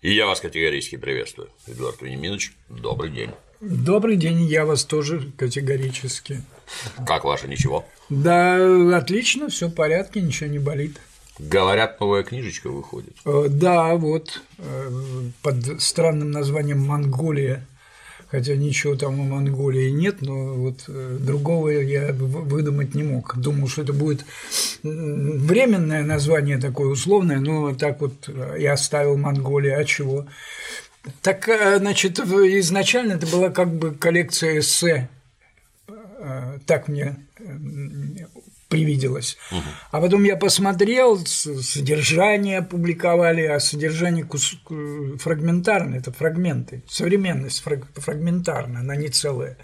[0.00, 1.48] И я вас категорически приветствую.
[1.66, 3.30] Эдуард Вениаминович, добрый день.
[3.60, 6.42] Добрый день, я вас тоже категорически.
[7.04, 7.84] Как ваше ничего?
[8.08, 11.00] Да, отлично, все в порядке, ничего не болит.
[11.40, 13.16] Говорят, новая книжечка выходит.
[13.24, 14.90] Э, Да, вот э,
[15.42, 17.66] под странным названием Монголия.
[18.30, 23.36] Хотя ничего там у Монголии нет, но вот э, другого я выдумать не мог.
[23.38, 24.24] Думал, что это будет
[24.84, 29.78] м, временное название такое условное, но так вот э, я оставил Монголия.
[29.78, 30.26] А чего?
[31.22, 35.08] Так, э, значит, изначально это была как бы коллекция эссе
[36.20, 37.16] Э, так мне
[38.68, 39.38] привиделось.
[39.90, 44.58] А потом я посмотрел, содержание опубликовали, а содержание кус-
[45.18, 46.82] фрагментарное, это фрагменты.
[46.88, 49.56] Современность фраг- фрагментарная, она не целая.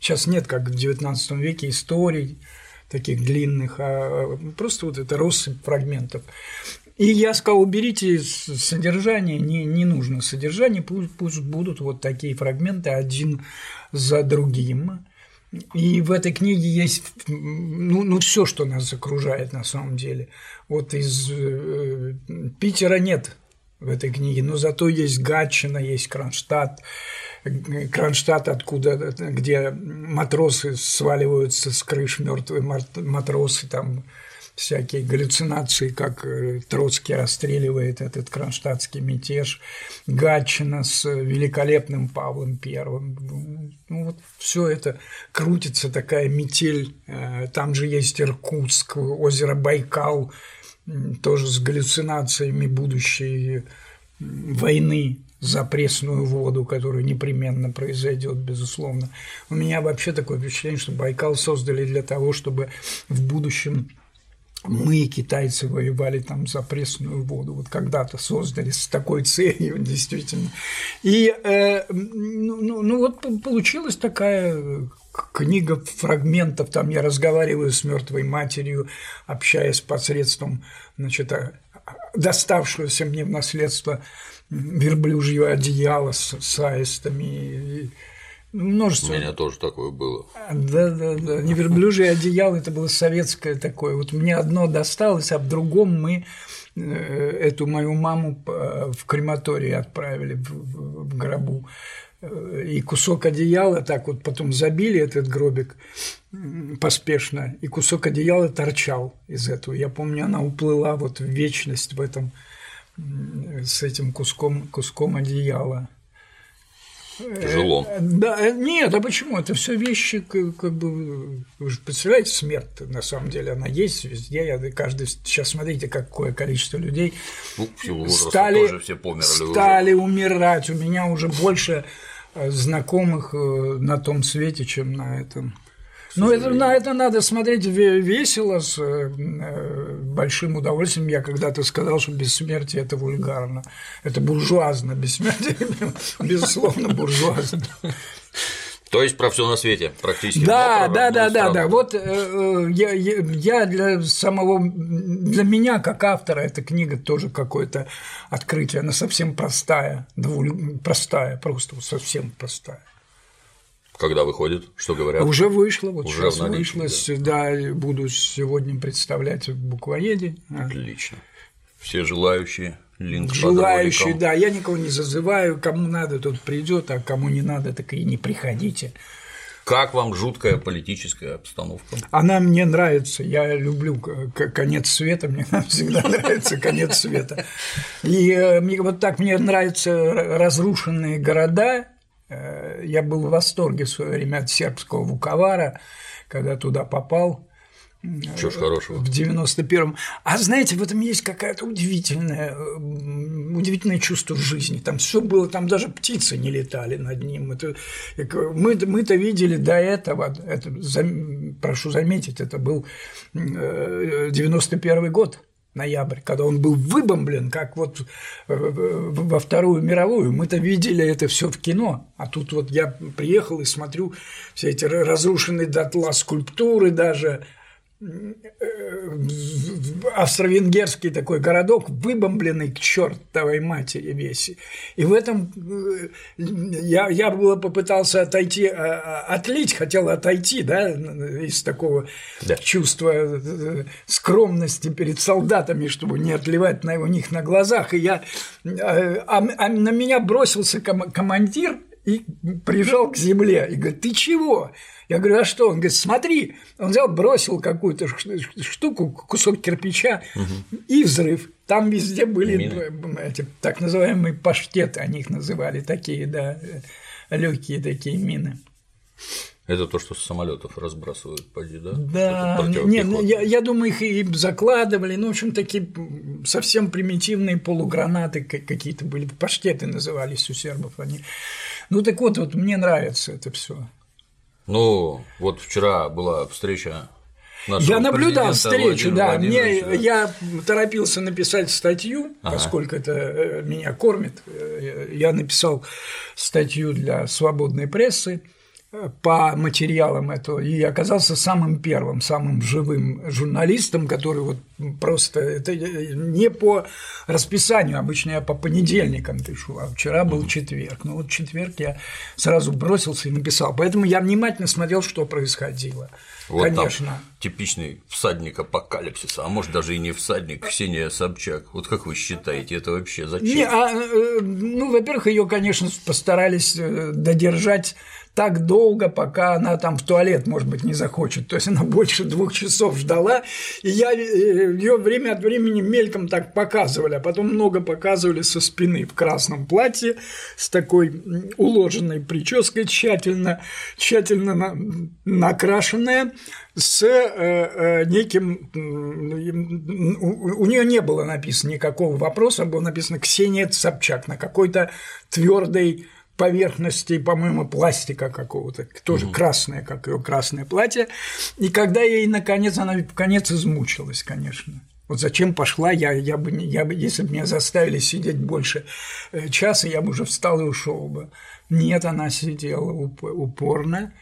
[0.00, 2.38] Сейчас нет, как в XIX веке, историй
[2.88, 6.22] таких длинных, а просто вот это россыпь фрагментов.
[6.98, 12.90] И я сказал, уберите содержание, не, не нужно содержание, пусть, пусть будут вот такие фрагменты
[12.90, 13.42] один
[13.92, 15.04] за другим.
[15.74, 20.28] И в этой книге есть ну, ну все, что нас окружает на самом деле.
[20.68, 22.14] Вот из э,
[22.58, 23.36] Питера нет
[23.78, 26.80] в этой книге, но зато есть Гатчина, есть Кронштадт,
[27.90, 34.04] Кронштадт, откуда, где матросы сваливаются с крыш, мертвые матросы, там
[34.54, 39.60] всякие галлюцинации, как э, Троцкий расстреливает этот кронштадтский мятеж,
[40.06, 43.74] Гатчина с великолепным Павлом Первым.
[43.88, 44.98] Ну, вот все это
[45.32, 46.94] крутится, такая метель.
[47.06, 50.32] Э, Там же есть Иркутск, озеро Байкал,
[51.22, 53.62] тоже с галлюцинациями будущей
[54.18, 59.08] войны за пресную воду, которая непременно произойдет, безусловно.
[59.50, 62.68] У меня вообще такое впечатление, что Байкал создали для того, чтобы
[63.08, 63.88] в будущем
[64.64, 67.54] мы, китайцы, воевали там за пресную воду.
[67.54, 70.50] Вот когда-то создали с такой целью, действительно.
[71.02, 74.88] И э, ну, ну, ну вот получилась такая
[75.32, 76.70] книга фрагментов.
[76.70, 78.88] Там я разговариваю с мертвой матерью,
[79.26, 80.64] общаясь посредством,
[80.96, 81.52] значит, а,
[82.14, 84.02] доставшегося мне в наследство
[84.50, 87.90] верблюжьего одеяла с, с аистами.
[88.52, 90.26] И У множество меня тоже такое было.
[90.52, 91.40] да, да, да.
[91.42, 93.96] Не верблюжье одеяло, это было советское такое.
[93.96, 96.26] Вот мне одно досталось, а в другом мы
[96.76, 101.66] э, эту мою маму э, в крематорий отправили в, гробу.
[102.20, 105.76] Э, И кусок одеяла так вот потом забили этот гробик
[106.80, 109.74] поспешно, и кусок одеяла торчал из этого.
[109.74, 112.32] Я помню, она уплыла вот в вечность в этом
[113.62, 115.88] с этим куском, куском одеяла.
[117.18, 117.86] Тяжело.
[117.88, 119.38] Э, Да, э, нет, а почему?
[119.38, 124.46] Это все вещи, как бы, вы же представляете, смерть на самом деле, она есть везде,
[124.46, 127.12] я- каждый, сейчас смотрите, какое количество людей
[127.58, 129.52] Ну, в силу стали, тоже все померли уже.
[129.52, 131.84] стали умирать, у меня уже больше
[132.34, 135.54] э, знакомых на том свете, чем на этом.
[136.16, 139.08] Но это, на это надо смотреть ве- весело, с э,
[140.02, 141.08] большим удовольствием.
[141.08, 143.62] Я когда-то сказал, что бессмертие– это вульгарно.
[144.02, 144.92] Это буржуазно.
[144.92, 145.56] Бессмертие,
[146.20, 147.62] безусловно, буржуазно.
[148.90, 150.44] То есть про все на свете практически.
[150.44, 151.66] Да, да, да, да, да.
[151.66, 157.88] Вот э, э, я, я, для самого, для меня как автора эта книга тоже какое-то
[158.28, 158.80] открытие.
[158.80, 162.84] Она совсем простая, довольно простая, просто совсем простая.
[164.02, 165.22] Когда выходит, что говорят?
[165.22, 167.72] Уже вышла, вот Уже сейчас в наличии, вышла, да.
[167.72, 170.34] буду сегодня представлять в буквоеде.
[170.50, 171.18] Отлично.
[171.78, 177.28] Все желающие, линк Желающие, да, я никого не зазываю, кому надо, тот придет, а кому
[177.28, 178.92] не надо, так и не приходите.
[179.62, 181.96] Как вам жуткая политическая обстановка?
[182.10, 187.46] Она мне нравится, я люблю конец света, мне всегда нравится конец света.
[188.02, 191.86] И э, мне- вот так мне нравятся разрушенные города.
[192.32, 195.80] Э, Я был в восторге в свое время от сербского Вуковара,
[196.28, 197.46] когда туда попал.
[198.36, 198.98] Чего ж хорошего?
[198.98, 199.96] в 91-м.
[200.24, 204.78] А знаете, в этом есть какая-то удивительная, удивительное чувство жизни.
[204.78, 207.52] Там все было, там даже птицы не летали над ним.
[207.52, 207.76] Это,
[208.54, 210.72] мы, мы-то видели до этого, это,
[211.60, 212.86] прошу заметить, это был
[213.34, 215.38] э, 91 год
[215.74, 218.02] ноябрь, когда он был выбомблен, как вот
[218.48, 220.32] э, во Вторую мировую.
[220.32, 224.14] Мы-то видели это все в кино, а тут вот я приехал и смотрю
[224.54, 227.44] все эти разрушенные дотла скульптуры даже,
[230.14, 234.52] австро-венгерский такой городок, выбомбленный к чертовой матери весь.
[234.96, 236.08] И в этом э,
[236.38, 242.08] я, я было попытался отойти, а, а, отлить, хотел отойти, да, из такого
[242.42, 242.56] да.
[242.56, 247.94] чувства э, скромности перед солдатами, чтобы не отливать на, у них на глазах.
[247.94, 248.22] И я,
[248.64, 252.24] э, а, а на меня бросился командир и
[252.64, 254.72] прижал к земле и говорит, ты чего?
[255.08, 255.66] Я говорю, а что?
[255.68, 256.56] Он говорит, смотри.
[256.78, 260.82] Он взял, бросил какую-то штуку, кусок кирпича угу.
[260.88, 261.50] и взрыв.
[261.66, 263.18] Там везде были Мины.
[263.20, 266.58] эти так называемые паштеты, они их называли, такие, да,
[267.30, 268.58] легкие такие мины.
[269.68, 271.92] Это то, что с самолетов разбрасывают, поди, да?
[271.92, 275.88] Да, не, ну, я, я думаю, их и закладывали, ну, в общем, такие
[276.44, 281.20] совсем примитивные полугранаты какие-то были, паштеты назывались у сербов они.
[281.92, 283.76] Ну так вот, вот мне нравится это все.
[284.66, 287.10] Ну, вот вчера была встреча
[287.66, 289.38] я наблюдал встречу, да.
[289.38, 290.34] Мне, я
[290.66, 292.56] торопился написать статью, ага.
[292.56, 294.42] поскольку это э, меня кормит.
[294.46, 295.84] Э, я написал
[296.34, 298.42] статью для свободной прессы
[299.22, 304.58] по материалам этого и оказался самым первым, самым живым журналистом, который вот
[305.00, 306.86] просто это не по
[307.26, 311.04] расписанию, обычно я по понедельникам пишу, а вчера был четверг.
[311.04, 311.98] Ну вот четверг я
[312.36, 316.10] сразу бросился и написал, поэтому я внимательно смотрел, что происходило.
[316.48, 317.06] Вот Конечно.
[317.06, 321.72] Там типичный всадник апокалипсиса, а может даже и не всадник, Ксения Собчак.
[321.72, 323.48] Вот как вы считаете, это вообще зачем?
[323.48, 327.96] Не, а, э, ну, во-первых, ее, конечно, постарались э, додержать
[328.34, 331.48] так долго, пока она там в туалет, может быть, не захочет.
[331.48, 333.42] То есть она больше двух часов ждала,
[333.82, 338.60] и я э, ее время от времени мельком так показывали, а потом много показывали со
[338.60, 340.16] спины в красном платье
[340.56, 341.22] с такой
[341.58, 343.60] уложенной прической тщательно,
[343.98, 344.74] тщательно
[345.26, 346.32] накрашенная
[346.74, 348.70] с э, э, неким
[350.20, 354.90] у, у нее не было написано никакого вопроса, было написано Ксения Собчак на какой-то
[355.28, 356.06] твердой
[356.36, 359.34] поверхности, по-моему, пластика какого-то, тоже угу.
[359.34, 361.08] красное, как ее красное платье.
[361.58, 364.80] И когда ей наконец, она в конец измучилась, конечно.
[365.08, 368.86] Вот зачем пошла, я, я бы, я бы, если бы меня заставили сидеть больше
[369.32, 371.30] э, часа, я бы уже встал и ушел бы.
[371.68, 374.12] Нет, она сидела упорно,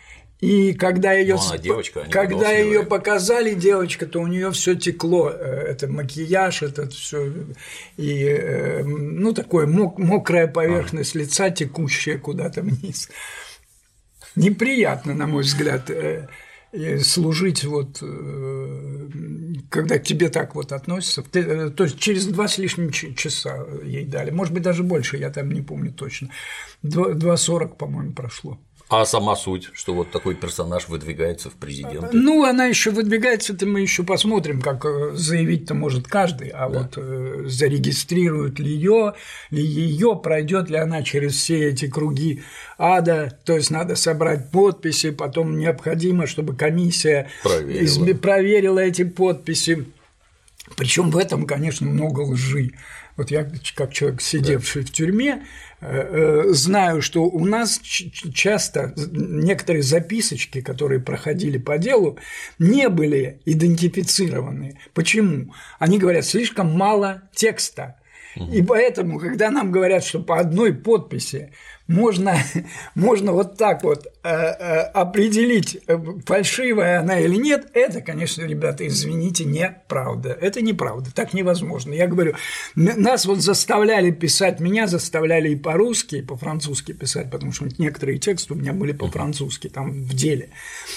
[0.40, 5.34] и когда ее, ну, девочка, когда ее показали девочка, то у нее все текло, э,
[5.34, 7.30] это макияж, это все
[7.98, 11.18] и э, ну такое мокрая поверхность а.
[11.18, 13.10] лица, текущая куда-то вниз.
[14.34, 16.28] Неприятно, на мой взгляд, э,
[17.02, 18.00] служить вот,
[19.68, 24.30] когда к тебе так вот относятся, то есть через два с лишним часа ей дали,
[24.30, 26.30] может быть даже больше, я там не помню точно,
[26.82, 28.56] два сорок, по-моему, прошло.
[28.90, 32.08] А сама суть, что вот такой персонаж выдвигается в президенты?
[32.12, 36.80] Ну, она еще выдвигается, это мы еще посмотрим, как э, заявить-то может каждый, а да.
[36.80, 39.14] вот э, зарегистрируют ли ее,
[39.50, 42.42] ли ее, пройдет ли она через все эти круги
[42.78, 49.86] ада, то есть надо собрать подписи, потом необходимо, чтобы комиссия проверила, проверила эти подписи.
[50.76, 52.72] Причем в этом, конечно, много лжи.
[53.20, 54.88] Вот я, как человек, сидевший да.
[54.88, 55.42] в тюрьме,
[55.82, 62.18] Э, э, знаю, что у нас часто некоторые записочки, которые проходили по делу,
[62.58, 64.78] не были идентифицированы.
[64.92, 65.54] Почему?
[65.78, 67.96] Они говорят, слишком мало текста.
[68.52, 71.52] И поэтому, когда нам говорят, что по одной подписи
[71.90, 72.36] можно,
[72.94, 78.86] можно вот так вот э, э, определить, э, фальшивая она или нет, это, конечно, ребята,
[78.86, 80.30] извините, неправда.
[80.40, 81.92] Это неправда, так невозможно.
[81.92, 82.34] Я говорю,
[82.76, 88.54] нас вот заставляли писать, меня заставляли и по-русски, и по-французски писать, потому что некоторые тексты
[88.54, 90.50] у меня были по-французски, там в деле.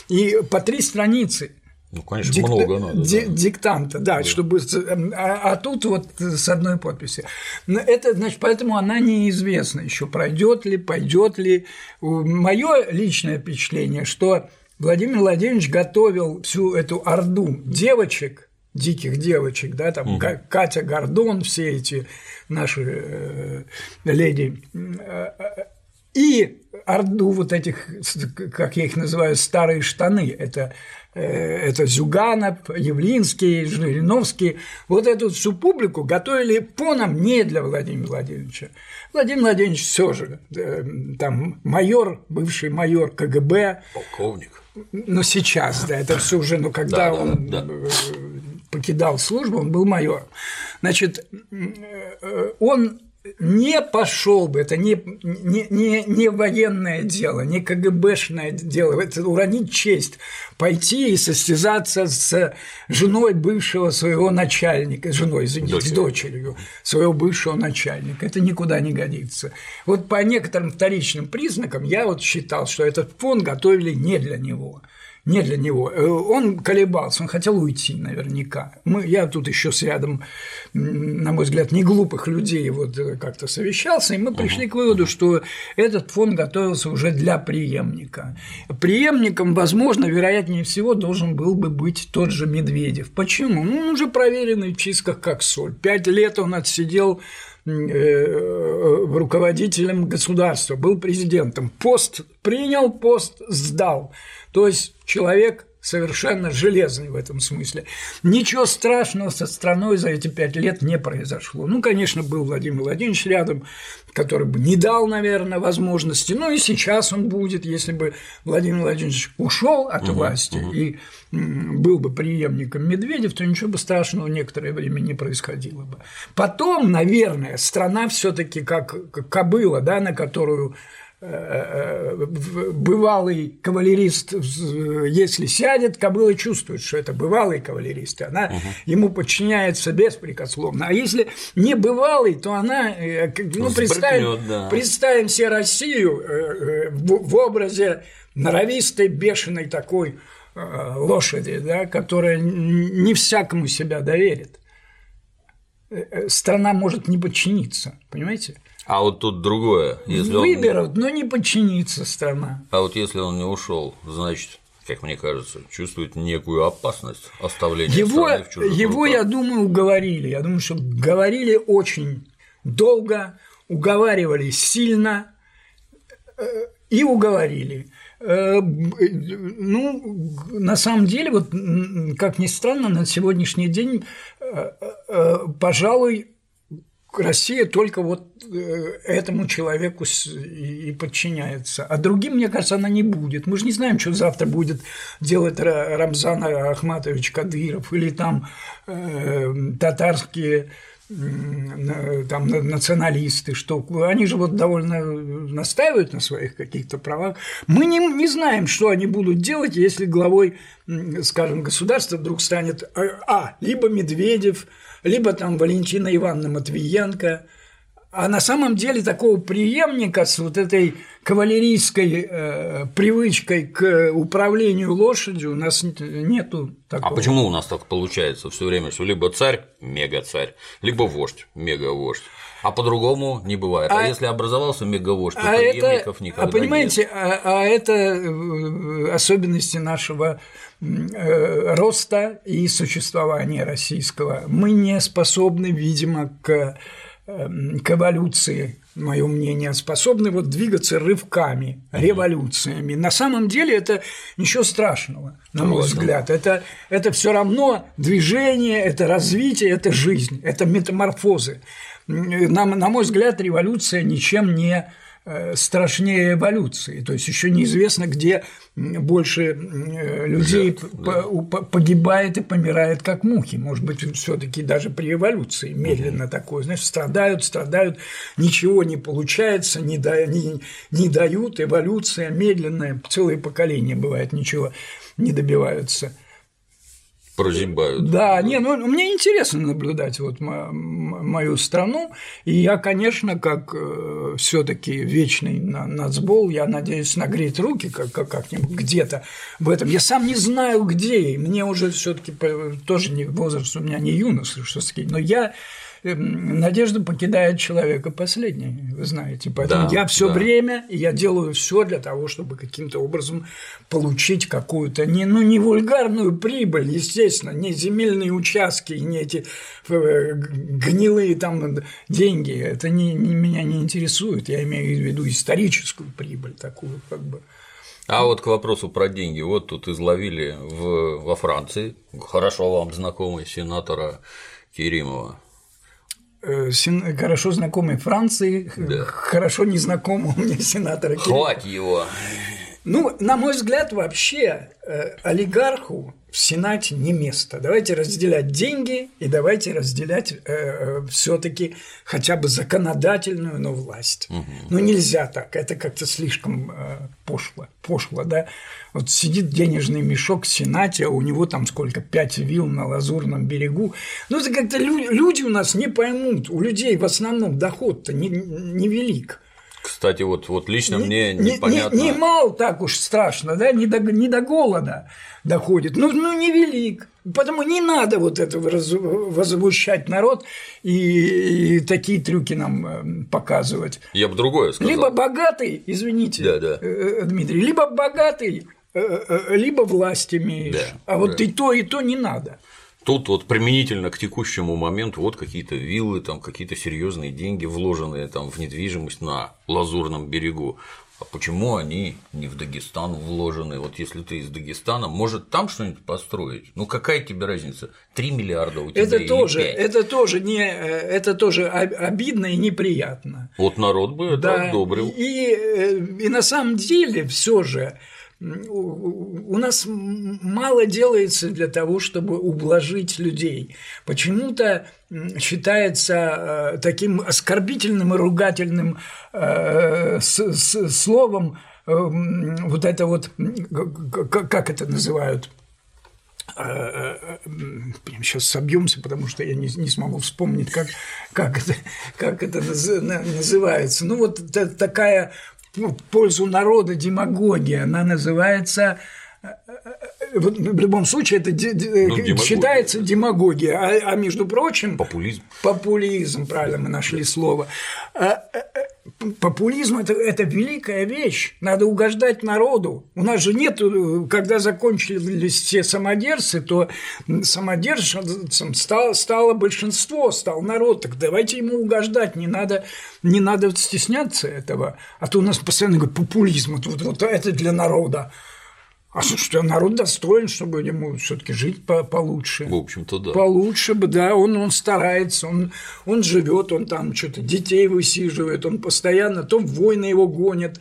[0.09, 1.51] И по три страницы–
[1.93, 2.47] ну, конечно, Дик...
[2.47, 3.01] много надо.
[3.01, 3.21] Ди...
[3.21, 3.33] Да.
[3.33, 4.23] Диктанта, да, да.
[4.23, 4.59] чтобы.
[4.59, 7.23] Эм, а, а тут вот с одной подписи.
[7.67, 11.67] Это, значит, поэтому она неизвестна еще, пройдет ли, пойдет ли.
[12.01, 20.15] Мое личное впечатление, что Владимир Владимирович готовил всю эту орду девочек, диких девочек, да, там
[20.15, 20.25] угу.
[20.49, 22.07] Катя Гордон, все эти
[22.49, 23.63] наши э,
[24.03, 25.27] леди, э,
[26.13, 27.87] и орду вот этих,
[28.51, 30.73] как я их называю, старые штаны, это
[31.19, 38.69] это Зюганов, Явлинский, Жириновский, вот эту всю публику готовили по нам не для Владимира Владимировича.
[39.13, 40.83] Владимир Владимирович все же, э,
[41.19, 43.83] там майор, бывший майор КГБ.
[43.93, 44.63] Полковник.
[44.91, 47.73] Ну, сейчас, да, это все уже, ну, когда да, он да, да.
[47.73, 47.89] Э,
[48.71, 50.27] покидал службу, он был майором.
[50.81, 51.27] Значит,
[52.59, 52.99] он
[53.39, 59.71] не пошел бы, это не, не, не, не военное дело, не КГБшное дело, это уронить
[59.71, 60.19] честь,
[60.57, 62.53] пойти и состязаться с
[62.89, 65.89] женой бывшего своего начальника, женой, извините, Дочерь.
[65.89, 68.25] с дочерью своего бывшего начальника.
[68.25, 69.53] Это никуда не годится.
[69.85, 74.81] Вот по некоторым вторичным признакам я вот считал, что этот фонд готовили не для него
[75.25, 75.89] не для него.
[75.89, 78.75] Э, он колебался, он хотел уйти наверняка.
[78.83, 80.23] Мы, я тут еще с рядом,
[80.73, 85.07] на мой взгляд, не глупых людей вот э, как-то совещался, и мы пришли к выводу,
[85.07, 85.41] что
[85.77, 88.37] этот фонд готовился уже для преемника.
[88.81, 93.11] Преемником, возможно, вероятнее всего, должен был бы быть тот же Медведев.
[93.11, 93.63] Почему?
[93.63, 95.73] Ну, он уже проверенный в чистках как соль.
[95.73, 97.21] Пять лет он отсидел
[97.65, 98.25] э,
[99.07, 101.69] руководителем государства, был президентом.
[101.69, 104.11] Пост принял, пост сдал.
[104.53, 107.83] То есть человек совершенно железный в этом смысле.
[108.23, 111.67] Ничего страшного со страной за эти пять лет не произошло.
[111.67, 113.65] Ну, конечно, был Владимир Владимирович рядом,
[114.13, 116.31] который бы не дал, наверное, возможности.
[116.31, 118.13] Ну и сейчас он будет, если бы
[118.45, 120.71] Владимир Владимирович ушел от угу, власти угу.
[120.71, 120.99] и
[121.31, 125.97] был бы преемником Медведев, то ничего бы страшного некоторое время не происходило бы.
[126.33, 130.75] Потом, наверное, страна все-таки как кобыла, да, на которую
[132.73, 138.57] бывалый кавалерист, если сядет, кобыла чувствует, что это бывалый кавалерист, и она угу.
[138.85, 140.87] ему подчиняется беспрекословно.
[140.87, 144.67] А если не бывалый, то она, э, ну, представим, да.
[144.69, 148.03] представим себе Россию э, э, в образе
[148.35, 150.19] норовистой, бешеной такой
[150.55, 154.59] лошади, да, которая не всякому себя доверит.
[156.27, 158.55] Страна может не подчиниться, понимаете?
[158.85, 159.97] А вот тут другое.
[160.07, 160.99] Если Выберут, он...
[160.99, 162.63] но не подчинится страна.
[162.71, 168.27] А вот если он не ушел, значит, как мне кажется, чувствует некую опасность оставления его,
[168.27, 169.13] страны в чужих Его, руках.
[169.13, 170.27] я думаю, уговорили.
[170.29, 172.27] Я думаю, что говорили очень
[172.65, 175.31] долго, уговаривали сильно
[176.37, 176.43] э,
[176.89, 177.89] и уговорили.
[178.19, 181.49] Э, ну, на самом деле, вот
[182.17, 184.03] как ни странно, на сегодняшний день,
[184.41, 186.32] э, пожалуй,
[187.19, 191.85] Россия только вот э, этому человеку и подчиняется.
[191.85, 193.47] А другим, мне кажется, она не будет.
[193.47, 194.81] Мы же не знаем, что завтра будет
[195.19, 198.47] делать Рамзан Ахматович Кадыров или там
[198.87, 200.69] э, татарские
[202.29, 207.37] там националисты, что они же вот довольно настаивают на своих каких-то правах.
[207.67, 210.57] Мы не, не знаем, что они будут делать, если главой,
[211.21, 214.65] скажем, государства вдруг станет а, а либо Медведев,
[215.03, 217.45] либо там Валентина Ивановна Матвиенко.
[218.15, 220.93] А на самом деле такого преемника с вот этой
[221.23, 227.11] кавалерийской э, привычкой к управлению лошадью у нас нету такого.
[227.11, 232.21] А почему у нас так получается все время, что либо царь– мега-царь, либо вождь– мега-вождь?
[232.63, 233.91] А по-другому не бывает.
[233.91, 237.11] А, а если образовался меговождь, то а преемников это, никогда А понимаете, нет.
[237.13, 240.39] А, а это э, особенности нашего
[240.83, 244.43] Э, роста и существования российского.
[244.47, 246.77] Мы не способны, видимо, к,
[247.25, 252.95] эм, к эволюции, мое мнение, способны вот двигаться рывками, революциями.
[252.95, 254.01] На самом деле это
[254.35, 256.29] ничего страшного, на мой взгляд.
[256.29, 261.61] Это, это все равно движение, это развитие, это жизнь, это метаморфозы.
[262.07, 264.91] На, на мой взгляд, революция ничем не
[265.25, 266.99] Э, страшнее эволюции.
[266.99, 268.43] То есть еще неизвестно, где
[268.75, 271.21] больше э, людей Жертв, да.
[271.21, 273.55] погибает и помирает как мухи.
[273.55, 276.31] Может быть, все-таки даже при эволюции медленно угу.
[276.31, 277.99] такое, знаешь, страдают, страдают,
[278.35, 280.59] ничего не получается, не, да, не,
[280.91, 284.73] не дают, эволюция медленная, целые поколения бывает, ничего
[285.15, 286.11] не добиваются
[287.35, 288.09] прозябают.
[288.09, 292.11] Да, не, ну мне интересно наблюдать вот мою страну,
[292.45, 299.23] и я, конечно, как э, все-таки вечный нацбол, я надеюсь нагреть руки как как-нибудь где-то
[299.59, 299.89] в этом.
[299.89, 302.33] Я сам не знаю где, и мне уже все-таки
[302.85, 305.53] тоже не возраст у меня не юношеский, но я
[306.03, 309.49] надежда покидает человека последней, вы знаете.
[309.55, 310.33] Поэтому да, я все да.
[310.33, 313.47] время, я делаю все для того, чтобы каким-то образом
[313.89, 319.45] получить какую-то, не, ну, не вульгарную прибыль, естественно, не земельные участки, не эти
[319.87, 321.77] э, гнилые там
[322.09, 322.53] деньги.
[322.53, 324.49] Это не, не, меня не интересует.
[324.49, 327.41] Я имею в виду историческую прибыль такую, как бы.
[328.07, 329.41] А вот к вопросу про деньги.
[329.41, 334.19] Вот тут изловили в, во Франции, хорошо вам знакомый сенатора
[334.75, 335.39] Керимова,
[337.17, 339.05] хорошо знакомый Франции, да.
[339.05, 342.05] хорошо незнакомого мне сенатора Хватит его.
[342.85, 347.59] Ну, на мой взгляд, вообще э, олигарху в Сенате не место.
[347.59, 354.27] Давайте разделять деньги и давайте разделять э, э все-таки хотя бы законодательную, но власть.
[354.29, 354.45] Угу.
[354.71, 358.47] Ну нельзя так, это как-то слишком э, пошло, пошло, да.
[358.93, 363.47] Вот сидит денежный мешок в Сенате, а у него там сколько, пять вил на Лазурном
[363.47, 363.93] берегу.
[364.29, 369.39] Ну это как-то люди, люди у нас не поймут, у людей в основном доход-то невелик.
[369.39, 369.43] Не
[369.83, 371.95] кстати, вот, вот лично не, мне непонятно.
[371.95, 375.09] Не, не, не мал так уж страшно, да, не до, не до голода
[375.43, 377.09] доходит, ну, ну невелик.
[377.35, 380.45] Потому не надо вот это возмущать народ
[380.83, 384.01] и, и такие трюки нам э, показывать.
[384.13, 384.91] Я бы другое сказал.
[384.91, 386.79] Либо богатый, извините, да, да.
[386.81, 390.75] Э, э, Дмитрий, либо богатый, либо власть имеешь.
[390.75, 391.43] Да, а вот да.
[391.43, 392.59] и то, и то не надо.
[393.03, 398.49] Тут вот применительно к текущему моменту вот какие-то виллы, там какие-то серьезные деньги вложенные там
[398.49, 400.77] в недвижимость на Лазурном берегу.
[401.19, 403.79] А почему они не в Дагестан вложены?
[403.79, 406.71] Вот если ты из Дагестана, может там что-нибудь построить?
[406.75, 407.91] Ну какая тебе разница?
[408.15, 409.75] 3 миллиарда у тебя это тоже, 5?
[409.75, 413.49] Это тоже, не, это тоже обидно и неприятно.
[413.57, 415.13] Вот народ бы это да, одобрил.
[415.15, 417.99] И, и на самом деле все же
[418.39, 423.75] у нас мало делается для того, чтобы ублажить людей.
[424.05, 424.87] Почему-то
[425.39, 428.97] считается э, таким оскорбительным и ругательным
[429.31, 433.31] э, словом э, вот это вот,
[434.29, 435.49] как это называют,
[438.21, 440.87] сейчас собьемся, потому что я не, не смогу вспомнить, как,
[441.31, 441.75] как, это,
[442.17, 444.05] как это называется.
[444.05, 444.41] Ну, вот
[444.77, 445.31] такая
[445.75, 448.99] ну, в пользу народа демагогия, она называется
[449.41, 452.37] э, э, в любом случае это ну, демагогия.
[452.37, 455.43] считается демагогия, а, а между прочим популизм.
[455.61, 457.67] Популизм, правильно мы нашли слово.
[458.13, 458.43] А,
[459.31, 461.55] популизм это, это великая вещь.
[461.61, 463.05] Надо угождать народу.
[463.15, 463.81] У нас же нет,
[464.29, 466.89] когда закончились все самодержцы, то
[467.43, 471.01] самодержцем стало, стало большинство, стал народ.
[471.01, 472.85] Так давайте ему угождать, не надо,
[473.23, 474.97] не надо стесняться этого.
[475.19, 478.31] А то у нас постоянно говорят популизм, вот, вот это для народа.
[479.13, 482.65] А что народ достоин, чтобы ему все-таки жить по получше.
[482.65, 483.31] В общем-то, да.
[483.31, 485.71] Получше бы, да, он, он старается, он,
[486.07, 490.79] он живет, он там что-то детей высиживает, он постоянно, то войны его гонят.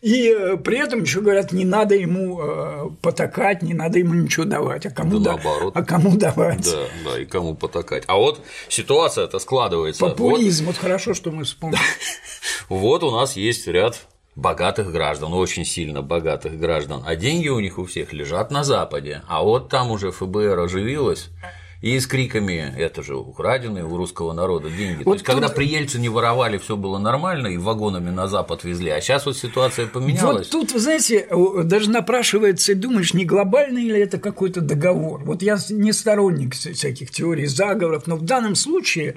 [0.00, 4.44] И э, при этом еще говорят, не надо ему э, потакать, не надо ему ничего
[4.44, 6.64] давать, а кому, да, да, а кому давать.
[6.64, 8.04] Да, да, и кому потакать.
[8.06, 10.00] А вот ситуация это складывается.
[10.00, 11.80] Популизм, вот, вот хорошо, что мы вспомнили.
[12.70, 14.06] Вот у нас есть ряд
[14.36, 19.22] богатых граждан, очень сильно богатых граждан, а деньги у них у всех лежат на Западе,
[19.28, 21.30] а вот там уже ФБР оживилось,
[21.84, 25.02] и с криками «это же украденные у русского народа деньги».
[25.02, 25.34] Вот То есть, тут...
[25.34, 29.36] когда при Ельцине воровали, все было нормально, и вагонами на Запад везли, а сейчас вот
[29.36, 30.50] ситуация поменялась.
[30.50, 31.28] Вот тут, вы знаете,
[31.64, 35.24] даже напрашивается, и думаешь, не глобальный ли это какой-то договор.
[35.24, 39.16] Вот я не сторонник всяких теорий заговоров, но в данном случае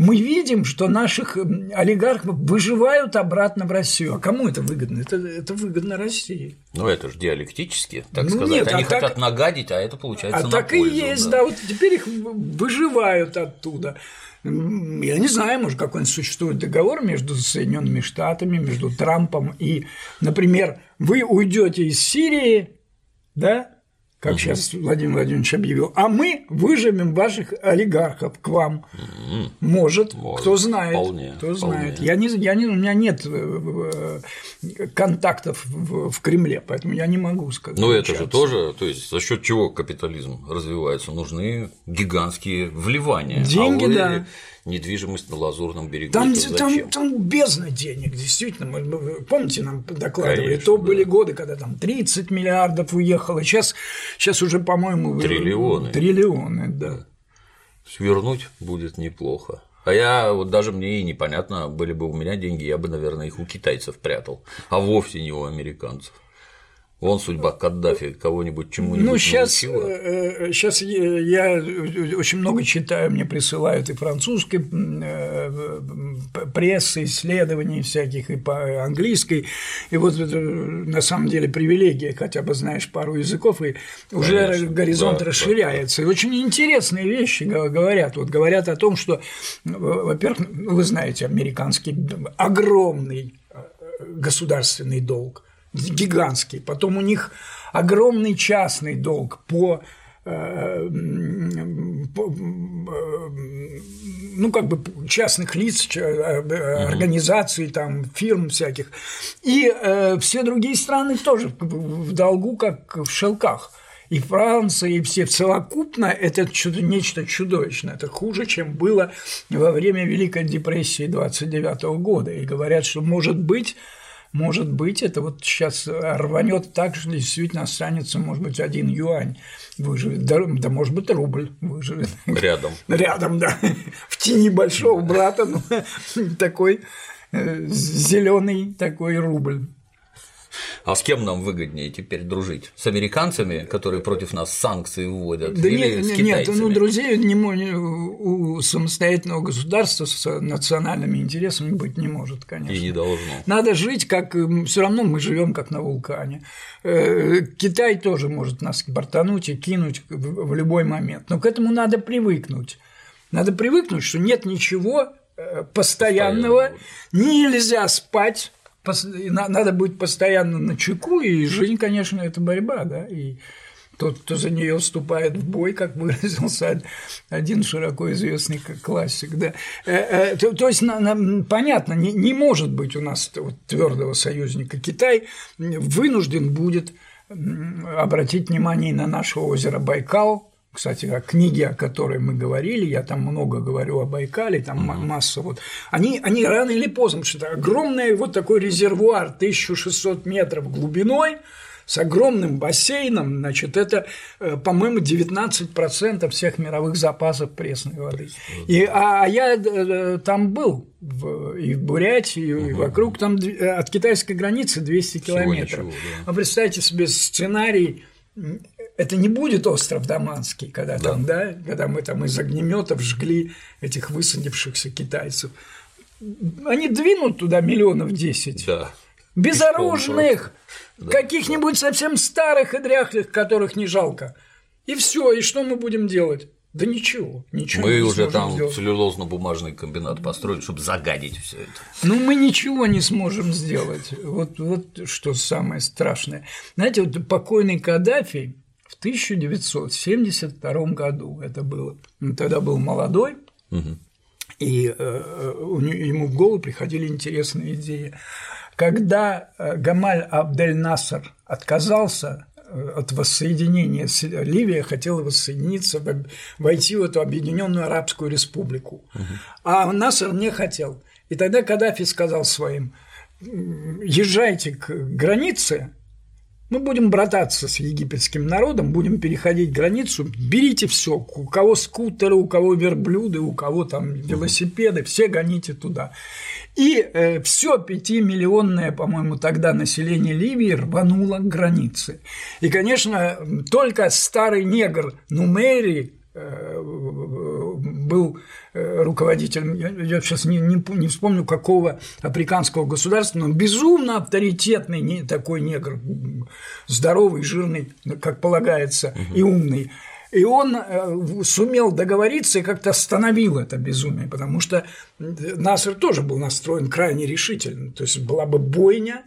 [0.00, 4.14] мы видим, что наших олигархов выживают обратно в Россию.
[4.14, 5.02] А кому это выгодно?
[5.02, 6.56] Это, это выгодно России.
[6.72, 8.48] Ну, это же диалектически, так ну, сказать.
[8.48, 9.18] Нет, Они а хотят так...
[9.18, 11.38] нагадить, а это получается а на так пользу, и есть, да.
[11.38, 11.44] да.
[11.44, 13.98] Вот теперь их выживают оттуда.
[14.42, 19.84] Я не знаю, может, какой-нибудь существует договор между Соединенными Штатами, между Трампом и,
[20.22, 22.70] например, вы уйдете из Сирии,
[23.34, 23.68] да,
[24.20, 24.38] как угу.
[24.38, 28.84] сейчас Владимир Владимирович объявил, а мы выживем ваших олигархов к вам.
[28.92, 29.50] Угу.
[29.60, 31.94] Может, Может, кто знает, вполне, кто знает.
[31.94, 32.06] Вполне.
[32.06, 34.20] Я не, я не, у меня нет э,
[34.62, 37.80] э, контактов в, в Кремле, поэтому я не могу сказать.
[37.80, 43.42] Но это же тоже, то есть за счет чего капитализм развивается, нужны гигантские вливания.
[43.42, 44.26] Деньги, а вы да
[44.64, 46.12] недвижимость на Лазурном берегу.
[46.12, 48.70] Там, там, там бездна денег, действительно.
[48.70, 50.84] Мы, помните, нам докладывали, Конечно, то да.
[50.84, 53.74] были годы, когда там 30 миллиардов уехало, сейчас,
[54.18, 55.90] сейчас уже, по-моему, триллионы.
[55.90, 57.06] Триллионы, да.
[57.86, 59.62] Свернуть будет неплохо.
[59.84, 63.26] А я вот даже мне и непонятно, были бы у меня деньги, я бы, наверное,
[63.26, 66.12] их у китайцев прятал, а вовсе не у американцев.
[67.00, 71.54] Вон судьба Каддафи кого-нибудь чему-нибудь Ну, сейчас, сейчас я
[72.14, 75.80] очень много читаю, мне присылают и французской э,
[76.52, 79.46] прессы, исследований всяких, и по английской.
[79.90, 83.76] И вот это, на самом деле привилегия, хотя бы знаешь пару языков, и
[84.12, 86.02] уже Конечно, горизонт да, расширяется.
[86.02, 86.08] Да, да.
[86.08, 88.16] И очень интересные вещи говорят.
[88.16, 89.22] Вот говорят о том, что,
[89.64, 91.96] во-первых, вы знаете, американский
[92.36, 93.56] огромный э,
[94.06, 96.60] государственный долг– гигантский.
[96.60, 97.30] Потом у них
[97.72, 99.82] огромный частный долг по
[100.24, 100.88] э,
[104.36, 108.90] ну, как бы частных лиц, э, организаций, там, фирм всяких.
[109.42, 113.72] И э, все другие страны тоже в долгу, как в шелках.
[114.08, 117.94] и Франция, и все совокупно это что-то нечто чудовищное.
[117.94, 119.12] Это хуже, чем было
[119.50, 122.32] во время Великой депрессии 29 года.
[122.32, 123.76] И говорят, что может быть
[124.32, 129.38] может быть, это вот сейчас рванет так, что действительно останется, может быть, один юань
[129.76, 132.10] выживет, да, да может быть, рубль выживет.
[132.26, 132.72] Рядом.
[132.88, 133.58] Рядом, да.
[134.08, 135.60] В тени большого брата, ну,
[136.38, 136.80] такой
[137.32, 139.66] э, зеленый такой рубль.
[140.84, 142.72] А с кем нам выгоднее теперь дружить?
[142.74, 145.54] С американцами, которые против нас санкции вводят?
[145.54, 146.56] Да или нет, с нет, китайцами?
[146.56, 152.72] ну друзей не, у самостоятельного государства с национальными интересами быть не может, конечно.
[152.72, 153.32] И не должно.
[153.46, 154.34] Надо жить как
[154.66, 156.44] все равно мы живем как на вулкане.
[156.82, 161.28] Э, Китай тоже может нас бортануть и кинуть в любой момент.
[161.28, 162.78] Но к этому надо привыкнуть.
[163.30, 166.72] Надо привыкнуть, что нет ничего э, постоянного,
[167.12, 168.52] нельзя спать,
[169.04, 173.36] надо быть постоянно на чеку, и жизнь, конечно, это борьба, да, и
[173.96, 176.82] тот, кто за нее вступает в бой, как выразился
[177.28, 179.52] один широко известный как классик, да.
[179.84, 179.92] Э,
[180.32, 184.14] э, То, то есть, на- на- понятно, не, не может быть у нас вот твердого
[184.14, 184.80] союзника.
[184.80, 186.94] Китай вынужден будет
[187.28, 193.22] обратить внимание на наше озеро Байкал, кстати, о книге, о которой мы говорили, я там
[193.22, 195.58] много говорю о Байкале, там ма- масса вот.
[195.90, 201.38] Они, они рано или поздно, потому что это огромный вот такой резервуар 1600 метров глубиной,
[201.86, 204.06] с огромным бассейном, значит, это,
[204.38, 208.28] э, по-моему, 19% всех мировых запасов пресной воды.
[208.68, 213.90] И, а я э, там был, в- и в Бурятии, и вокруг, там э, от
[213.90, 215.86] китайской границы 200 километров.
[215.86, 216.30] ничего, да.
[216.30, 218.04] А представьте себе сценарий,
[219.00, 224.10] это не будет остров Даманский, когда там, да, когда мы там из огнеметов жгли этих
[224.10, 225.50] высадившихся китайцев.
[226.66, 228.90] Они двинут туда миллионов 10 Да.
[229.34, 230.52] безоружных,
[231.10, 234.34] каких-нибудь совсем старых и дряхлых, которых не жалко.
[234.84, 236.48] И все, и что мы будем делать?
[236.74, 238.76] Да ничего, ничего Мы не уже там сделать.
[238.76, 241.70] целлюлозно-бумажный комбинат построили, чтобы загадить все это.
[242.02, 244.12] Ну, мы ничего не сможем сделать.
[244.22, 246.46] Вот, вот что самое страшное.
[246.76, 248.54] Знаете, вот покойный Каддафи
[249.00, 251.96] 1972 году это было.
[252.20, 253.36] Он тогда был молодой,
[254.58, 258.14] и э, у не- ему в голову приходили интересные идеи.
[258.76, 264.06] Когда э, Гамаль Абдель Насер отказался э, от воссоединения,
[264.42, 266.00] Ливия хотела воссоединиться,
[266.58, 269.04] войти в эту объединенную арабскую республику,
[269.64, 271.02] а Насер не хотел.
[271.28, 272.92] И тогда Каддафи сказал своим:
[273.40, 275.90] «М, езжайте к границе,
[276.70, 282.46] мы будем брататься с египетским народом, будем переходить границу, берите все, у кого скутеры, у
[282.46, 286.12] кого верблюды, у кого там велосипеды, все гоните туда.
[286.76, 292.20] И все пятимиллионное, по-моему, тогда население Ливии рвануло к границе.
[292.60, 293.38] И, конечно,
[293.70, 298.38] только старый негр Нумери э, был
[298.72, 305.24] э, руководителем, я, сейчас не, не, не вспомню, какого африканского государства, но безумно авторитетный не,
[305.24, 305.98] такой негр,
[306.86, 309.90] здоровый, жирный, как полагается, и умный.
[310.30, 314.86] И он э, сумел договориться и как-то остановил это безумие, потому что
[315.18, 317.90] Насер тоже был настроен крайне решительно.
[317.90, 319.24] То есть была бы бойня,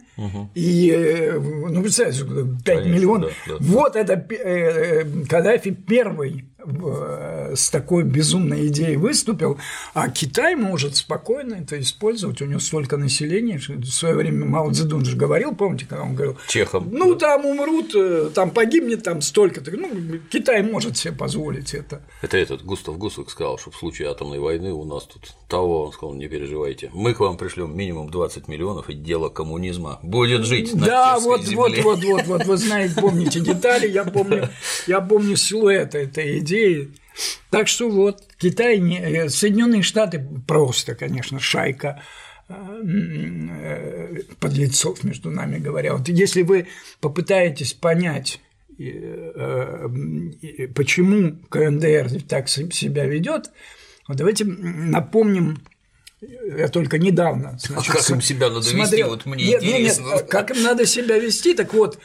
[0.54, 3.32] и, э, ну, представьте, 5 Конечно, миллионов.
[3.46, 3.58] да, да.
[3.60, 9.58] Вот это э, э, Каддафи первый э, с такой безумной идеей выступил,
[9.92, 14.70] а Китай может спокойно это использовать, у него столько населения, что в свое время Мао
[14.70, 16.88] Цзэдун же говорил, помните, когда он говорил, Чехом.
[16.90, 19.90] ну там умрут, э, там погибнет там столько-то, ну
[20.30, 22.02] Китай может себе позволить это.
[22.22, 25.92] Это этот Густав Гусак сказал, что в случае атомной войны у нас тут того, он
[25.92, 26.90] сказал, не переживайте.
[26.94, 31.40] Мы к вам пришлем минимум 20 миллионов, и дело коммунизма будет жить на Да, вот,
[31.52, 31.82] вот, земле.
[31.82, 34.48] вот, вот, вот, вы знаете, помните детали, я помню,
[34.86, 36.53] я помню силуэт этой идеи.
[37.50, 42.02] Так что вот Китай, не, э, Соединенные Штаты просто, конечно, шайка
[42.48, 45.94] э, э, подлецов, между нами говоря.
[45.94, 46.66] Вот если вы
[47.00, 48.40] попытаетесь понять,
[50.74, 53.50] почему КНДР так се- себя ведет,
[54.08, 55.58] вот давайте напомним
[56.56, 57.58] я только недавно.
[57.60, 59.08] Значит, как им себя надо вести, смотрел.
[59.10, 60.18] вот мне Нет, нет, нет, интересно.
[60.28, 61.98] как им надо себя вести, так вот,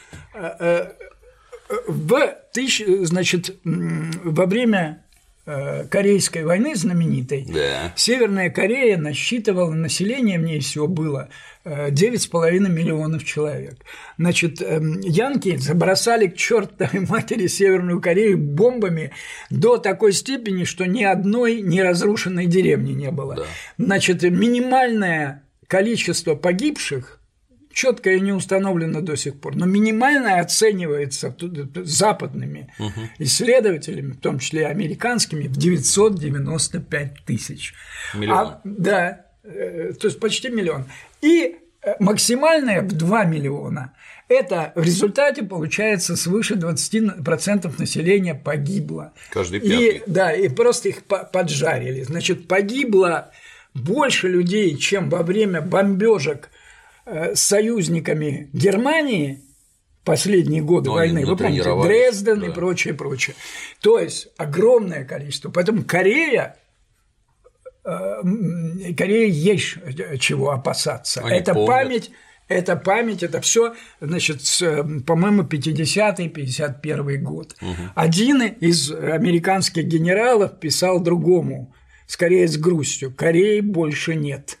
[1.86, 5.04] в тысяч, значит, во время
[5.46, 7.92] э, Корейской войны знаменитой Да.
[7.96, 11.28] Северная Корея насчитывала население, в ней всего было
[11.64, 13.76] э, 9,5 миллионов человек.
[14.18, 19.12] Значит, эм, янки забросали к чертовой матери Северную Корею бомбами
[19.50, 23.36] до такой степени, что ни одной неразрушенной деревни не было.
[23.36, 23.46] Да.
[23.78, 27.19] Значит, минимальное количество погибших
[27.72, 31.34] четко и не установлено до сих пор, но минимальная оценивается
[31.84, 33.00] западными угу.
[33.18, 37.74] исследователями, в том числе американскими, в 995 тысяч.
[38.14, 38.38] Миллион.
[38.38, 40.86] А, да, э, то есть почти миллион.
[41.22, 43.94] И э, максимальная в 2 миллиона.
[44.28, 49.12] Это в результате получается свыше 20% населения погибло.
[49.30, 49.86] Каждый пятый.
[49.86, 52.02] И, да, и просто их поджарили.
[52.02, 53.32] Значит, погибло
[53.74, 56.59] больше людей, чем во время бомбежек э,
[57.34, 59.42] с союзниками Германии
[60.04, 62.46] последние годы Но войны, вы помните, Дрезден да.
[62.46, 63.36] и прочее, прочее.
[63.80, 65.50] То есть огромное количество.
[65.50, 66.56] Поэтому Корея
[67.84, 69.76] э, Корея есть
[70.18, 71.20] чего опасаться.
[71.22, 71.68] Они это помнят.
[71.68, 72.10] память,
[72.48, 74.40] это память, это все, значит,
[75.06, 77.54] по-моему, 50-й, 51 год.
[77.60, 77.74] Угу.
[77.94, 81.74] Один из американских генералов писал другому
[82.06, 83.14] скорее с грустью.
[83.14, 84.58] Кореи больше нет.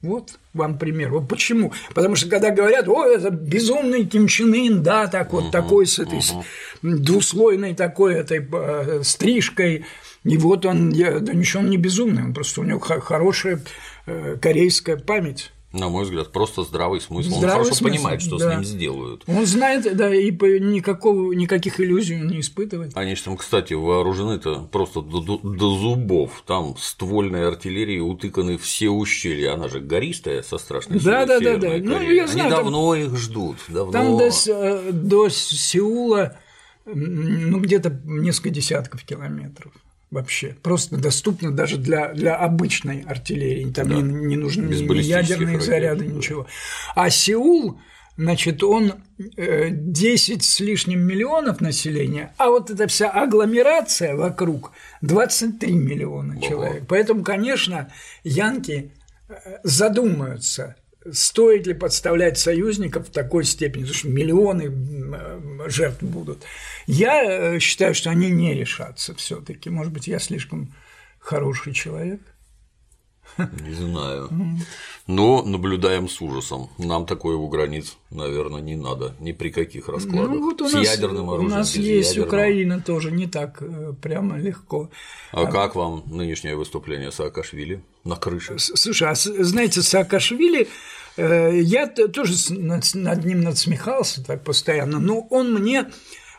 [0.00, 1.10] Вот вам пример.
[1.10, 1.72] Вот почему?
[1.92, 5.86] Потому что когда говорят, о, это безумный Ким Чен Ын, да, так вот, uh-huh, такой
[5.86, 6.44] с этой uh-huh.
[6.82, 9.86] двуслойной такой этой э, стрижкой,
[10.22, 13.60] и вот он, я, да ничего он не безумный, он просто у него хорошая
[14.06, 15.52] э, корейская память.
[15.78, 17.28] На мой взгляд, просто здравый смысл.
[17.28, 18.50] Здравый он хорошо смысл, понимает, что да.
[18.50, 19.24] с ним сделают.
[19.26, 22.96] Он знает, да, и никакого, никаких иллюзий он не испытывает.
[22.96, 26.42] Они же там, кстати, вооружены-то просто до, до, до зубов.
[26.46, 29.54] Там ствольной артиллерии утыканы все ущелья.
[29.54, 31.68] Она же гористая со страшной Да, да, да, да.
[31.78, 33.56] Ну, я знаю, Они там, давно их ждут.
[33.68, 33.92] Давно.
[33.92, 36.36] Там до, э, до Сеула
[36.84, 39.72] ну, где-то несколько десятков километров
[40.10, 40.56] вообще.
[40.62, 43.70] Просто доступно даже для, для обычной артиллерии.
[43.72, 43.94] Там да.
[43.96, 46.12] не, не нужны ни ядерные заряды, да.
[46.12, 46.46] ничего.
[46.94, 47.80] А Сеул,
[48.16, 56.36] значит, он 10 с лишним миллионов населения, а вот эта вся агломерация вокруг 23 миллиона
[56.36, 56.46] Ого.
[56.46, 56.84] человек.
[56.88, 57.90] Поэтому, конечно,
[58.24, 58.92] янки
[59.28, 60.76] э, задумаются–
[61.12, 66.44] стоит ли подставлять союзников в такой степени, потому что миллионы жертв будут.
[66.86, 69.70] Я э, считаю, что они не решатся все-таки.
[69.70, 70.74] Может быть, я слишком
[71.18, 72.20] хороший человек.
[73.36, 74.30] Не знаю.
[75.06, 76.70] Но наблюдаем с ужасом.
[76.78, 80.30] Нам такое у границ, наверное, не надо ни при каких раскладах.
[80.30, 81.52] Ну, вот у с нас, ядерным оружием.
[81.52, 82.28] У нас есть ядерного.
[82.28, 84.90] Украина тоже не так э, прямо легко.
[85.32, 88.58] А, а как вам нынешнее выступление Саакашвили на крыше?
[88.58, 90.66] Слушай, а знаете, Саакашвили э,
[91.18, 95.86] я тоже над ним надсмехался так постоянно, но он мне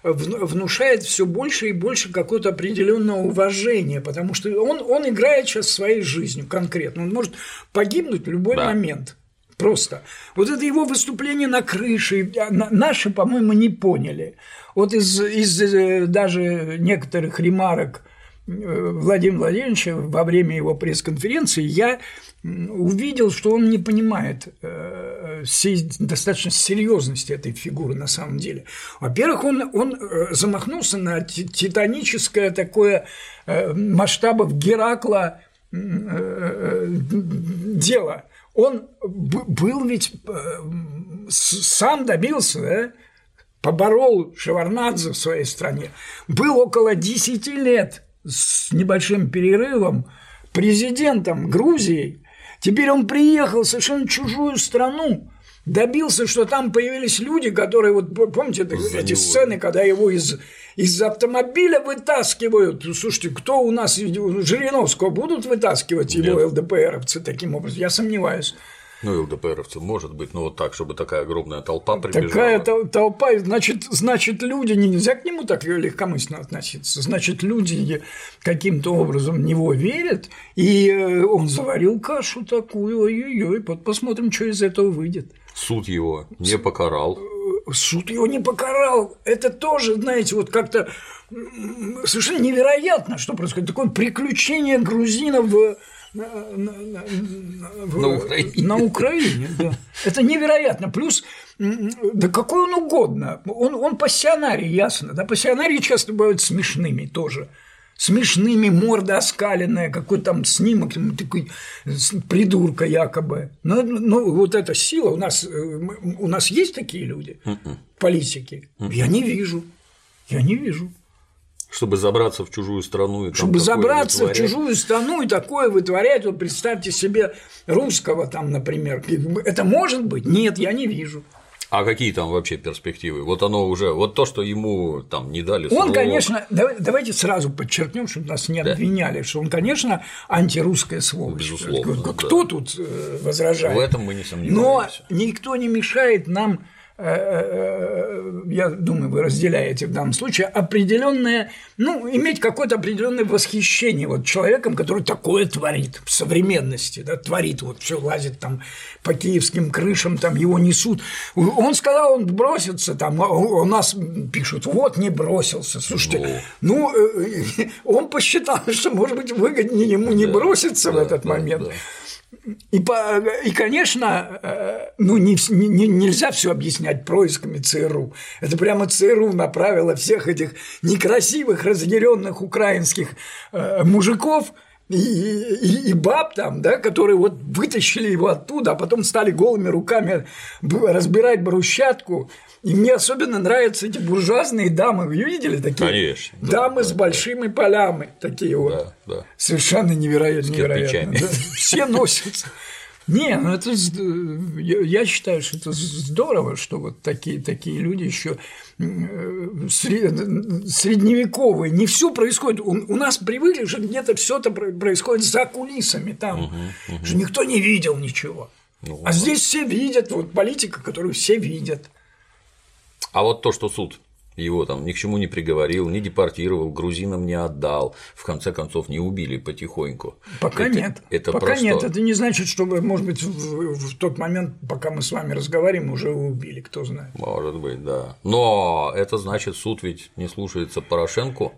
[0.04, 6.02] внушает все больше и больше какое-то определенное уважение, потому что он, он играет сейчас своей
[6.02, 7.04] жизнью конкретно.
[7.04, 7.34] Он может
[7.74, 8.66] погибнуть в любой да.
[8.66, 9.18] момент.
[9.58, 10.04] Просто.
[10.38, 14.36] Вот это его выступление на крыше, а, наши, по-моему, не поняли.
[14.74, 18.04] Вот из, из э, даже некоторых ремарок
[18.48, 22.00] э, Владимира Владимировича во время его пресс-конференции я
[22.44, 28.64] увидел, что он не понимает э, всей достаточно серьезности этой фигуры на самом деле.
[29.02, 33.06] Во-первых, он, он э, замахнулся на титаническое такое
[33.46, 35.42] э, масштабов Геракла
[37.72, 38.24] дело.
[38.56, 40.14] Он был ведь
[41.30, 42.92] сам добился, да,
[43.62, 45.92] поборол Шеварнадзе в своей стране,
[46.28, 50.10] был около 10 лет с небольшим перерывом
[50.54, 52.24] президентом Грузии,
[52.60, 55.30] Теперь он приехал в совершенно чужую страну,
[55.66, 60.40] добился, что там появились люди, которые, вот помните эти сцены, когда его из,
[60.76, 62.84] из автомобиля вытаскивают.
[62.96, 66.52] Слушайте, кто у нас, Жириновского будут вытаскивать его Нет.
[66.52, 67.80] ЛДПРовцы таким образом?
[67.80, 68.56] Я сомневаюсь.
[69.02, 72.60] Ну, ЛДПРовцы, может быть, но вот так, чтобы такая огромная толпа прибежала.
[72.60, 78.02] Такая толпа, значит, значит, люди, нельзя к нему так легкомысленно относиться, значит, люди
[78.42, 84.62] каким-то образом в него верят, и э, он заварил кашу такую, ой-ой-ой, посмотрим, что из
[84.62, 85.32] этого выйдет.
[85.54, 87.18] Суд его не покарал.
[87.20, 89.18] Э, суд его не покарал.
[89.24, 90.90] Это тоже, знаете, вот как-то
[92.06, 93.68] совершенно невероятно, что происходит.
[93.70, 95.78] Такое приключение грузинов в
[96.14, 97.04] на, на, на,
[97.86, 98.68] на Украине.
[98.68, 99.78] На Украине, да.
[100.06, 100.90] Это невероятно.
[100.90, 101.24] Плюс,
[101.58, 103.42] да какой он угодно.
[103.46, 105.14] Он, он пассионарий, ясно.
[105.14, 107.50] Да, пассионарии часто бывают смешными тоже
[108.00, 111.52] смешными, морда оскаленная, какой там снимок, такой
[112.30, 113.52] придурка якобы.
[113.64, 117.78] Но, но вот эта сила, у нас, э, у нас есть такие люди, м-м.
[117.98, 118.70] политики?
[118.80, 119.66] Я не вижу,
[120.30, 120.94] я не вижу.
[121.70, 124.38] Чтобы забраться в чужую страну и Чтобы забраться вытворять.
[124.38, 127.36] в чужую страну и такое вытворять, вот представьте себе
[127.68, 129.04] русского там, например.
[129.46, 130.26] Это может быть?
[130.26, 131.24] Нет, я не вижу.
[131.70, 133.24] А какие там вообще перспективы?
[133.24, 135.68] Вот оно уже, вот то, что ему там не дали.
[135.72, 139.24] Он, конечно, давайте сразу подчеркнем, чтобы нас не обвиняли, да.
[139.24, 141.44] что он, конечно, антирусская сволочь.
[141.44, 142.14] Безусловно.
[142.14, 142.50] Кто да.
[142.50, 143.76] тут э, возражает?
[143.76, 145.04] В этом мы не сомневаемся.
[145.10, 146.66] Но никто не мешает нам
[147.00, 154.76] я думаю, вы разделяете в данном случае, определенное, ну, иметь какое-то определенное восхищение вот человеком,
[154.76, 158.62] который такое творит в современности, да, творит, вот все лазит там
[159.02, 161.02] по киевским крышам, там его несут.
[161.36, 163.96] Он сказал, он бросится, там, а у нас
[164.34, 165.80] пишут, вот не бросился.
[165.80, 171.24] Слушайте, ну, ну он посчитал, что, может быть, выгоднее ему не броситься да, в этот
[171.24, 171.64] да, момент.
[171.64, 171.72] Да.
[172.72, 178.14] И, по, и, конечно, э, ну, не, не, нельзя все объяснять происками ЦРУ.
[178.40, 183.10] Это прямо ЦРУ направило всех этих некрасивых, разъяренных украинских
[183.52, 184.54] э, мужиков
[184.90, 189.70] и, и, и баб там, да, которые вот вытащили его оттуда, а потом стали голыми
[189.70, 190.26] руками
[190.62, 192.30] разбирать брусчатку,
[192.64, 195.06] и мне особенно нравятся эти буржуазные дамы.
[195.06, 195.90] Вы видели такие?
[195.90, 196.38] Конечно.
[196.42, 197.54] Дамы да, с большими да.
[197.54, 198.10] полями.
[198.20, 198.94] Такие вот.
[199.06, 199.26] Да, да.
[199.38, 200.52] Совершенно невероятно.
[200.52, 201.28] невероятно да.
[201.56, 202.48] Все носятся.
[203.10, 208.38] Не, ну это я считаю, что это здорово, что вот такие такие люди еще
[208.78, 211.72] средневековые.
[211.72, 212.62] Не все происходит.
[212.62, 216.56] У, у нас привыкли, что где-то все это происходит за кулисами, там, угу,
[216.88, 217.06] угу.
[217.06, 218.50] что никто не видел ничего.
[218.82, 221.90] Ну, а здесь все видят, вот политика, которую все видят.
[223.12, 224.00] А вот то, что суд
[224.44, 228.90] его там ни к чему не приговорил, не депортировал, грузинам не отдал, в конце концов
[228.90, 230.16] не убили потихоньку.
[230.42, 231.04] Пока это, нет.
[231.10, 231.66] Это пока просто...
[231.66, 231.84] нет.
[231.84, 235.92] Это не значит, что, может быть, в, в тот момент, пока мы с вами разговариваем,
[235.92, 237.18] уже убили, кто знает.
[237.18, 238.18] Может быть, да.
[238.24, 241.52] Но это значит, суд ведь не слушается Порошенко.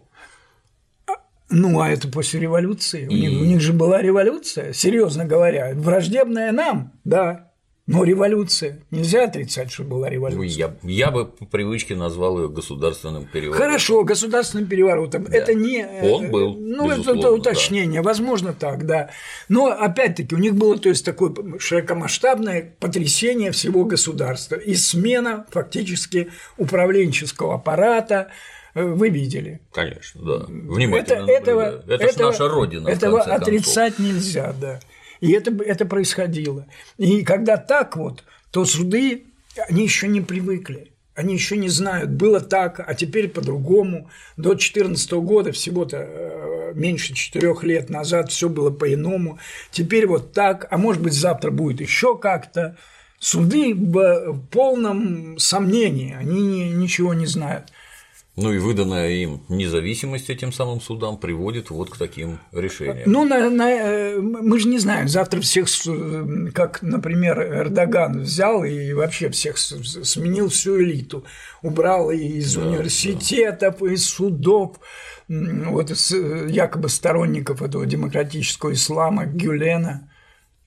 [1.52, 3.04] Ну, а это после революции.
[3.04, 3.08] И...
[3.08, 7.51] У, них, у них же была революция, серьезно говоря, враждебная нам, да.
[7.92, 8.80] Но революция.
[8.92, 10.38] Нельзя отрицать, что была революция.
[10.38, 13.66] Ну, я, я бы по привычке назвал ее государственным переворотом.
[13.66, 15.26] Хорошо, государственным переворотом.
[15.26, 15.38] Да.
[15.38, 15.86] Это не.
[16.04, 16.56] Он был.
[16.58, 18.02] Ну, это, уточнение.
[18.02, 18.08] Да.
[18.08, 19.10] Возможно, так, да.
[19.50, 26.30] Но опять-таки у них было то есть, такое широкомасштабное потрясение всего государства и смена фактически
[26.58, 28.30] управленческого аппарата.
[28.74, 29.60] Э, вы видели.
[29.72, 30.46] Конечно, да.
[30.48, 31.24] Внимательно.
[31.24, 32.88] Это, этого, это, это наша родина.
[32.88, 34.80] Этого отрицать нельзя, да.
[35.22, 36.66] И это, это происходило.
[36.98, 39.26] И когда так вот, то суды,
[39.70, 40.92] они еще не привыкли.
[41.14, 44.10] Они еще не знают, было так, а теперь по-другому.
[44.38, 49.38] До 2014 года, всего-то э, меньше четырех лет назад, все было по-иному.
[49.72, 52.78] Теперь вот так, а может быть, завтра будет еще как-то.
[53.20, 57.72] Суды в полном сомнении, они ничего не знают.
[58.38, 63.12] Ну и выданная им независимость этим самым судам приводит вот к таким решениям.
[63.12, 65.67] Ну, на, на, э, мы же не знаем, завтра всех,
[66.54, 71.26] как, например, Эрдоган взял и вообще всех сменил всю элиту,
[71.62, 73.91] убрал из да, университетов, да.
[73.91, 74.78] из судов,
[75.28, 80.10] вот из якобы сторонников этого демократического ислама Гюлена.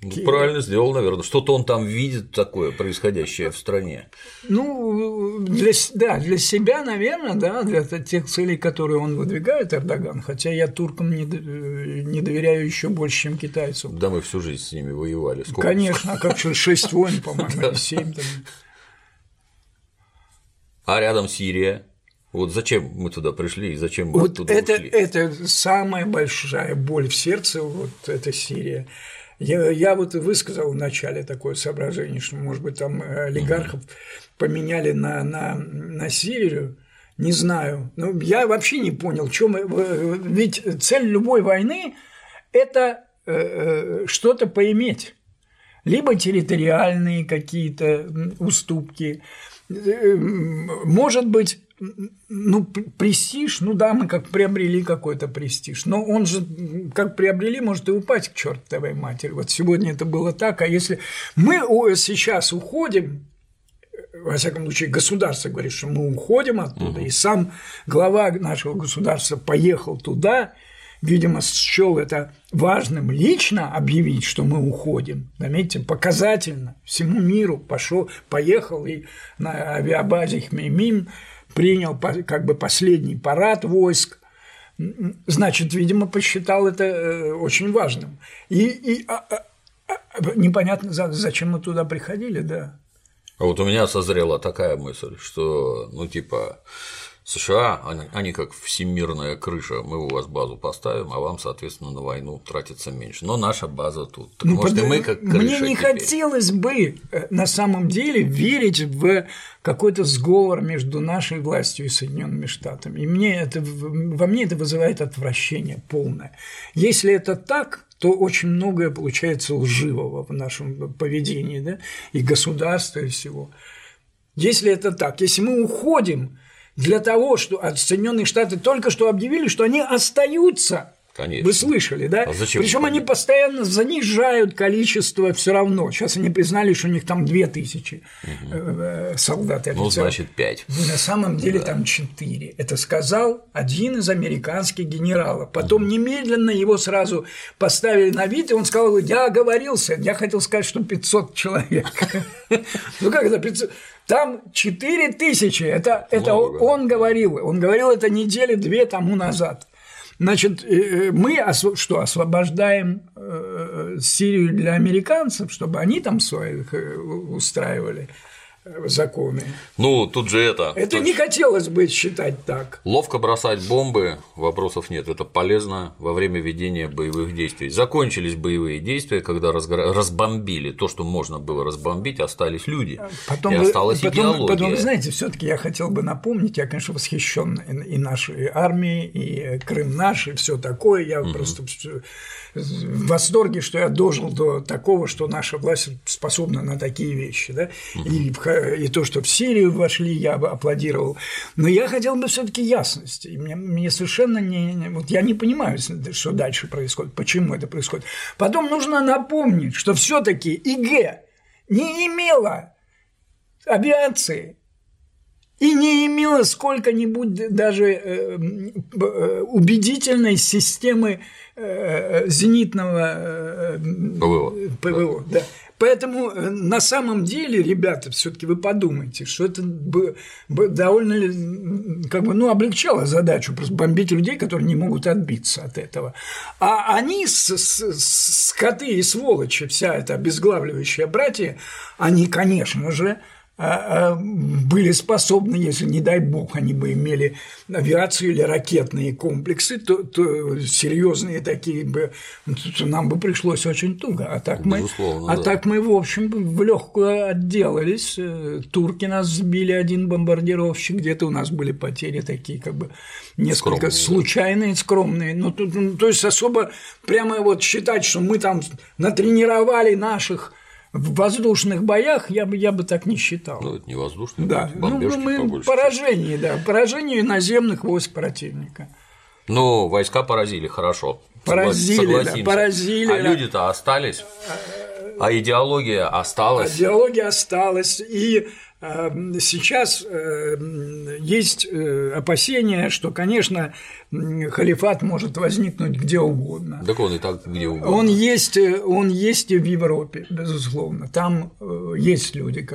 [0.05, 1.23] Ну, правильно сделал, наверное.
[1.23, 4.11] Что-то он там видит такое, происходящее в стране.
[4.49, 10.53] Ну, для, да, для себя, наверное, да, для тех целей, которые он выдвигает, Эрдоган, хотя
[10.53, 13.99] я туркам не, не доверяю еще больше, чем китайцам.
[13.99, 15.43] Да, мы всю жизнь с ними воевали.
[15.45, 15.69] Сколько?
[15.69, 18.13] Конечно, а как же шесть войн, по-моему, или семь.
[20.85, 21.87] А рядом Сирия.
[22.33, 24.89] Вот зачем мы туда пришли и зачем мы вот туда это, ушли?
[24.89, 28.89] Это самая большая боль в сердце, вот эта Сирия.
[29.39, 33.81] Я, я вот высказал в начале такое соображение, что, может быть, там олигархов
[34.39, 36.77] поменяли на, на, на Сирию,
[37.19, 37.91] не знаю.
[37.97, 39.57] Но ну, я вообще не понял, чем.
[40.35, 41.95] Ведь цель любой войны–
[42.53, 45.15] это э, э, что-то поиметь.
[45.85, 48.07] Либо территориальные какие-то
[48.39, 49.23] уступки,
[49.69, 51.61] э, может быть,
[52.29, 56.47] ну, престиж, ну да, мы как приобрели какой-то престиж, но он же
[56.95, 59.33] как приобрели, может и упасть к чертовой матери.
[59.33, 61.01] Вот сегодня это было так, а если
[61.37, 61.63] мы
[61.97, 63.27] сейчас уходим,
[64.13, 67.07] во всяком случае, государство говорит, что мы уходим оттуда, угу.
[67.07, 67.53] и сам
[67.87, 70.55] глава нашего государства поехал туда,
[71.03, 75.31] видимо, счел это важным лично объявить, что мы уходим.
[75.39, 79.05] Заметьте, показательно всему миру пошел, поехал и
[79.39, 81.09] на авиабазе Хмеймим
[81.55, 84.19] принял как бы последний парад войск,
[85.27, 88.19] значит, видимо, посчитал это э, очень важным.
[88.49, 89.45] И, и а, а,
[89.89, 89.95] а,
[90.35, 92.79] непонятно, зачем мы туда приходили, да.
[93.39, 96.61] А вот у меня созрела такая мысль, что, ну, типа,
[97.27, 102.03] США, они, они как всемирная крыша, мы у вас базу поставим, а вам, соответственно, на
[102.03, 103.25] войну тратится меньше.
[103.25, 104.37] Но наша база тут.
[104.37, 105.93] Так Ну, может, и под- мы как крыша Мне не теперь.
[106.01, 109.27] хотелось бы э, на самом деле верить в
[109.63, 113.01] какой-то сговор между нашей властью и Соединенными Штатами.
[113.01, 116.37] И мне это, во мне это вызывает отвращение полное.
[116.75, 121.79] Если это так, то очень многое получается лживого в нашем поведении, да,
[122.13, 123.51] и государства, и всего.
[124.37, 126.39] Если это так, если мы уходим
[126.77, 130.94] для того, что от Соединенных Штатов только что объявили, что они остаются.
[131.15, 131.47] Конечно.
[131.47, 132.25] Вы слышали, да?
[132.25, 135.93] А зачем Причем они постоянно занижают количество все равно.
[135.93, 138.03] Сейчас они признали, что у них там 2000
[138.51, 140.67] э, солдат и Ну, значит, 5.
[140.69, 142.55] На самом деле там четыре.
[142.59, 145.53] Это сказал один из американских генералов.
[145.53, 147.27] Потом немедленно его сразу
[147.59, 151.87] поставили на вид, и он сказал, я оговорился, я хотел сказать, что 500 человек.
[153.01, 153.71] Ну как это 500?
[154.07, 159.67] Там 4 тысячи, это, это он говорил, он говорил это недели две тому назад.
[160.19, 166.97] Значит, э, мы осво- что, освобождаем э, Сирию для американцев, чтобы они там своих э,
[166.97, 168.09] устраивали?
[168.09, 168.34] э,
[168.87, 169.43] законы.
[169.77, 170.73] Ну, тут же это.
[170.75, 172.81] Это тут не хотелось бы считать так.
[172.85, 175.09] Ловко бросать бомбы, вопросов нет.
[175.09, 177.69] Это полезно во время ведения боевых действий.
[177.69, 183.01] Закончились боевые действия, когда разгора- разбомбили то, что можно было разбомбить, остались люди.
[183.29, 184.47] Потом, и вы, осталась потом, идеология.
[184.57, 187.55] потом, вы знаете, все-таки я хотел бы напомнить, я, конечно, восхищен
[187.85, 191.05] и, нашей армией, и Крым наш, и все такое.
[191.05, 192.01] Я просто всё-
[192.55, 197.53] в восторге, что я дожил до такого, что наша власть способна на такие вещи.
[197.53, 197.71] Да?
[197.95, 198.33] И,
[198.79, 201.17] и то, что в Сирию вошли, я бы аплодировал.
[201.57, 203.29] Но я хотел бы все-таки ясности.
[203.29, 205.79] И мне, мне совершенно не, не- вот я не понимаю,
[206.13, 208.05] что дальше происходит, почему это происходит.
[208.39, 211.21] Потом нужно напомнить, что все-таки ИГ
[211.69, 212.75] не имела
[213.67, 214.59] авиации
[215.61, 218.39] и не имела сколько-нибудь даже э,
[219.01, 221.21] э, убедительной системы
[221.57, 223.79] э, зенитного э,
[224.21, 224.53] ПВО.
[224.81, 225.43] ПВО, да.
[225.79, 230.15] Поэтому на самом деле, ребята, все-таки вы подумайте, что это бы,
[230.49, 235.77] бы довольно как бы, ну, облегчало задачу просто бомбить людей, которые не могут отбиться от
[235.77, 236.15] этого.
[236.61, 237.93] А они, с- с-
[238.49, 241.59] скоты и сволочи, вся эта обезглавливающая братья,
[241.99, 243.19] они, конечно же,
[243.57, 247.37] были способны, если, не дай бог, они бы имели
[247.73, 252.11] авиацию или ракетные комплексы, то, то серьезные такие бы,
[252.77, 254.25] то нам бы пришлось очень туго.
[254.25, 255.43] А так, мы, Безусловно, а да.
[255.43, 258.17] так мы, в общем, в легкую отделались.
[258.19, 262.91] Э, Турки нас сбили один бомбардировщик, где-то у нас были потери такие, как бы
[263.37, 263.97] несколько Скромные, да.
[263.97, 265.35] случайные, скромные.
[265.37, 266.73] Ну, тут, ну, то есть особо
[267.07, 268.63] прямо вот считать, что мы там
[268.99, 270.53] натренировали наших
[270.95, 273.61] в воздушных боях, я бы, я бы так не считал.
[273.61, 275.67] Ну, это не воздушный, да, ну, бомбежки ну, мы побольше.
[275.67, 278.89] поражение, да, поражение наземных войск противника.
[279.49, 281.21] Ну, войска поразили, хорошо.
[281.45, 282.45] Поразили, да, Согласимся.
[282.45, 283.29] поразили, А да.
[283.29, 284.25] люди-то остались,
[285.19, 286.77] а идеология осталась.
[286.77, 288.49] Идеология осталась, и
[289.41, 290.57] сейчас э,
[291.21, 293.73] есть э, опасения, что, конечно,
[294.11, 296.83] халифат может возникнуть где угодно.
[296.87, 297.89] Так он и так где угодно.
[297.89, 301.09] Он есть, э, он есть и в Европе, безусловно.
[301.09, 302.67] Там э, есть люди,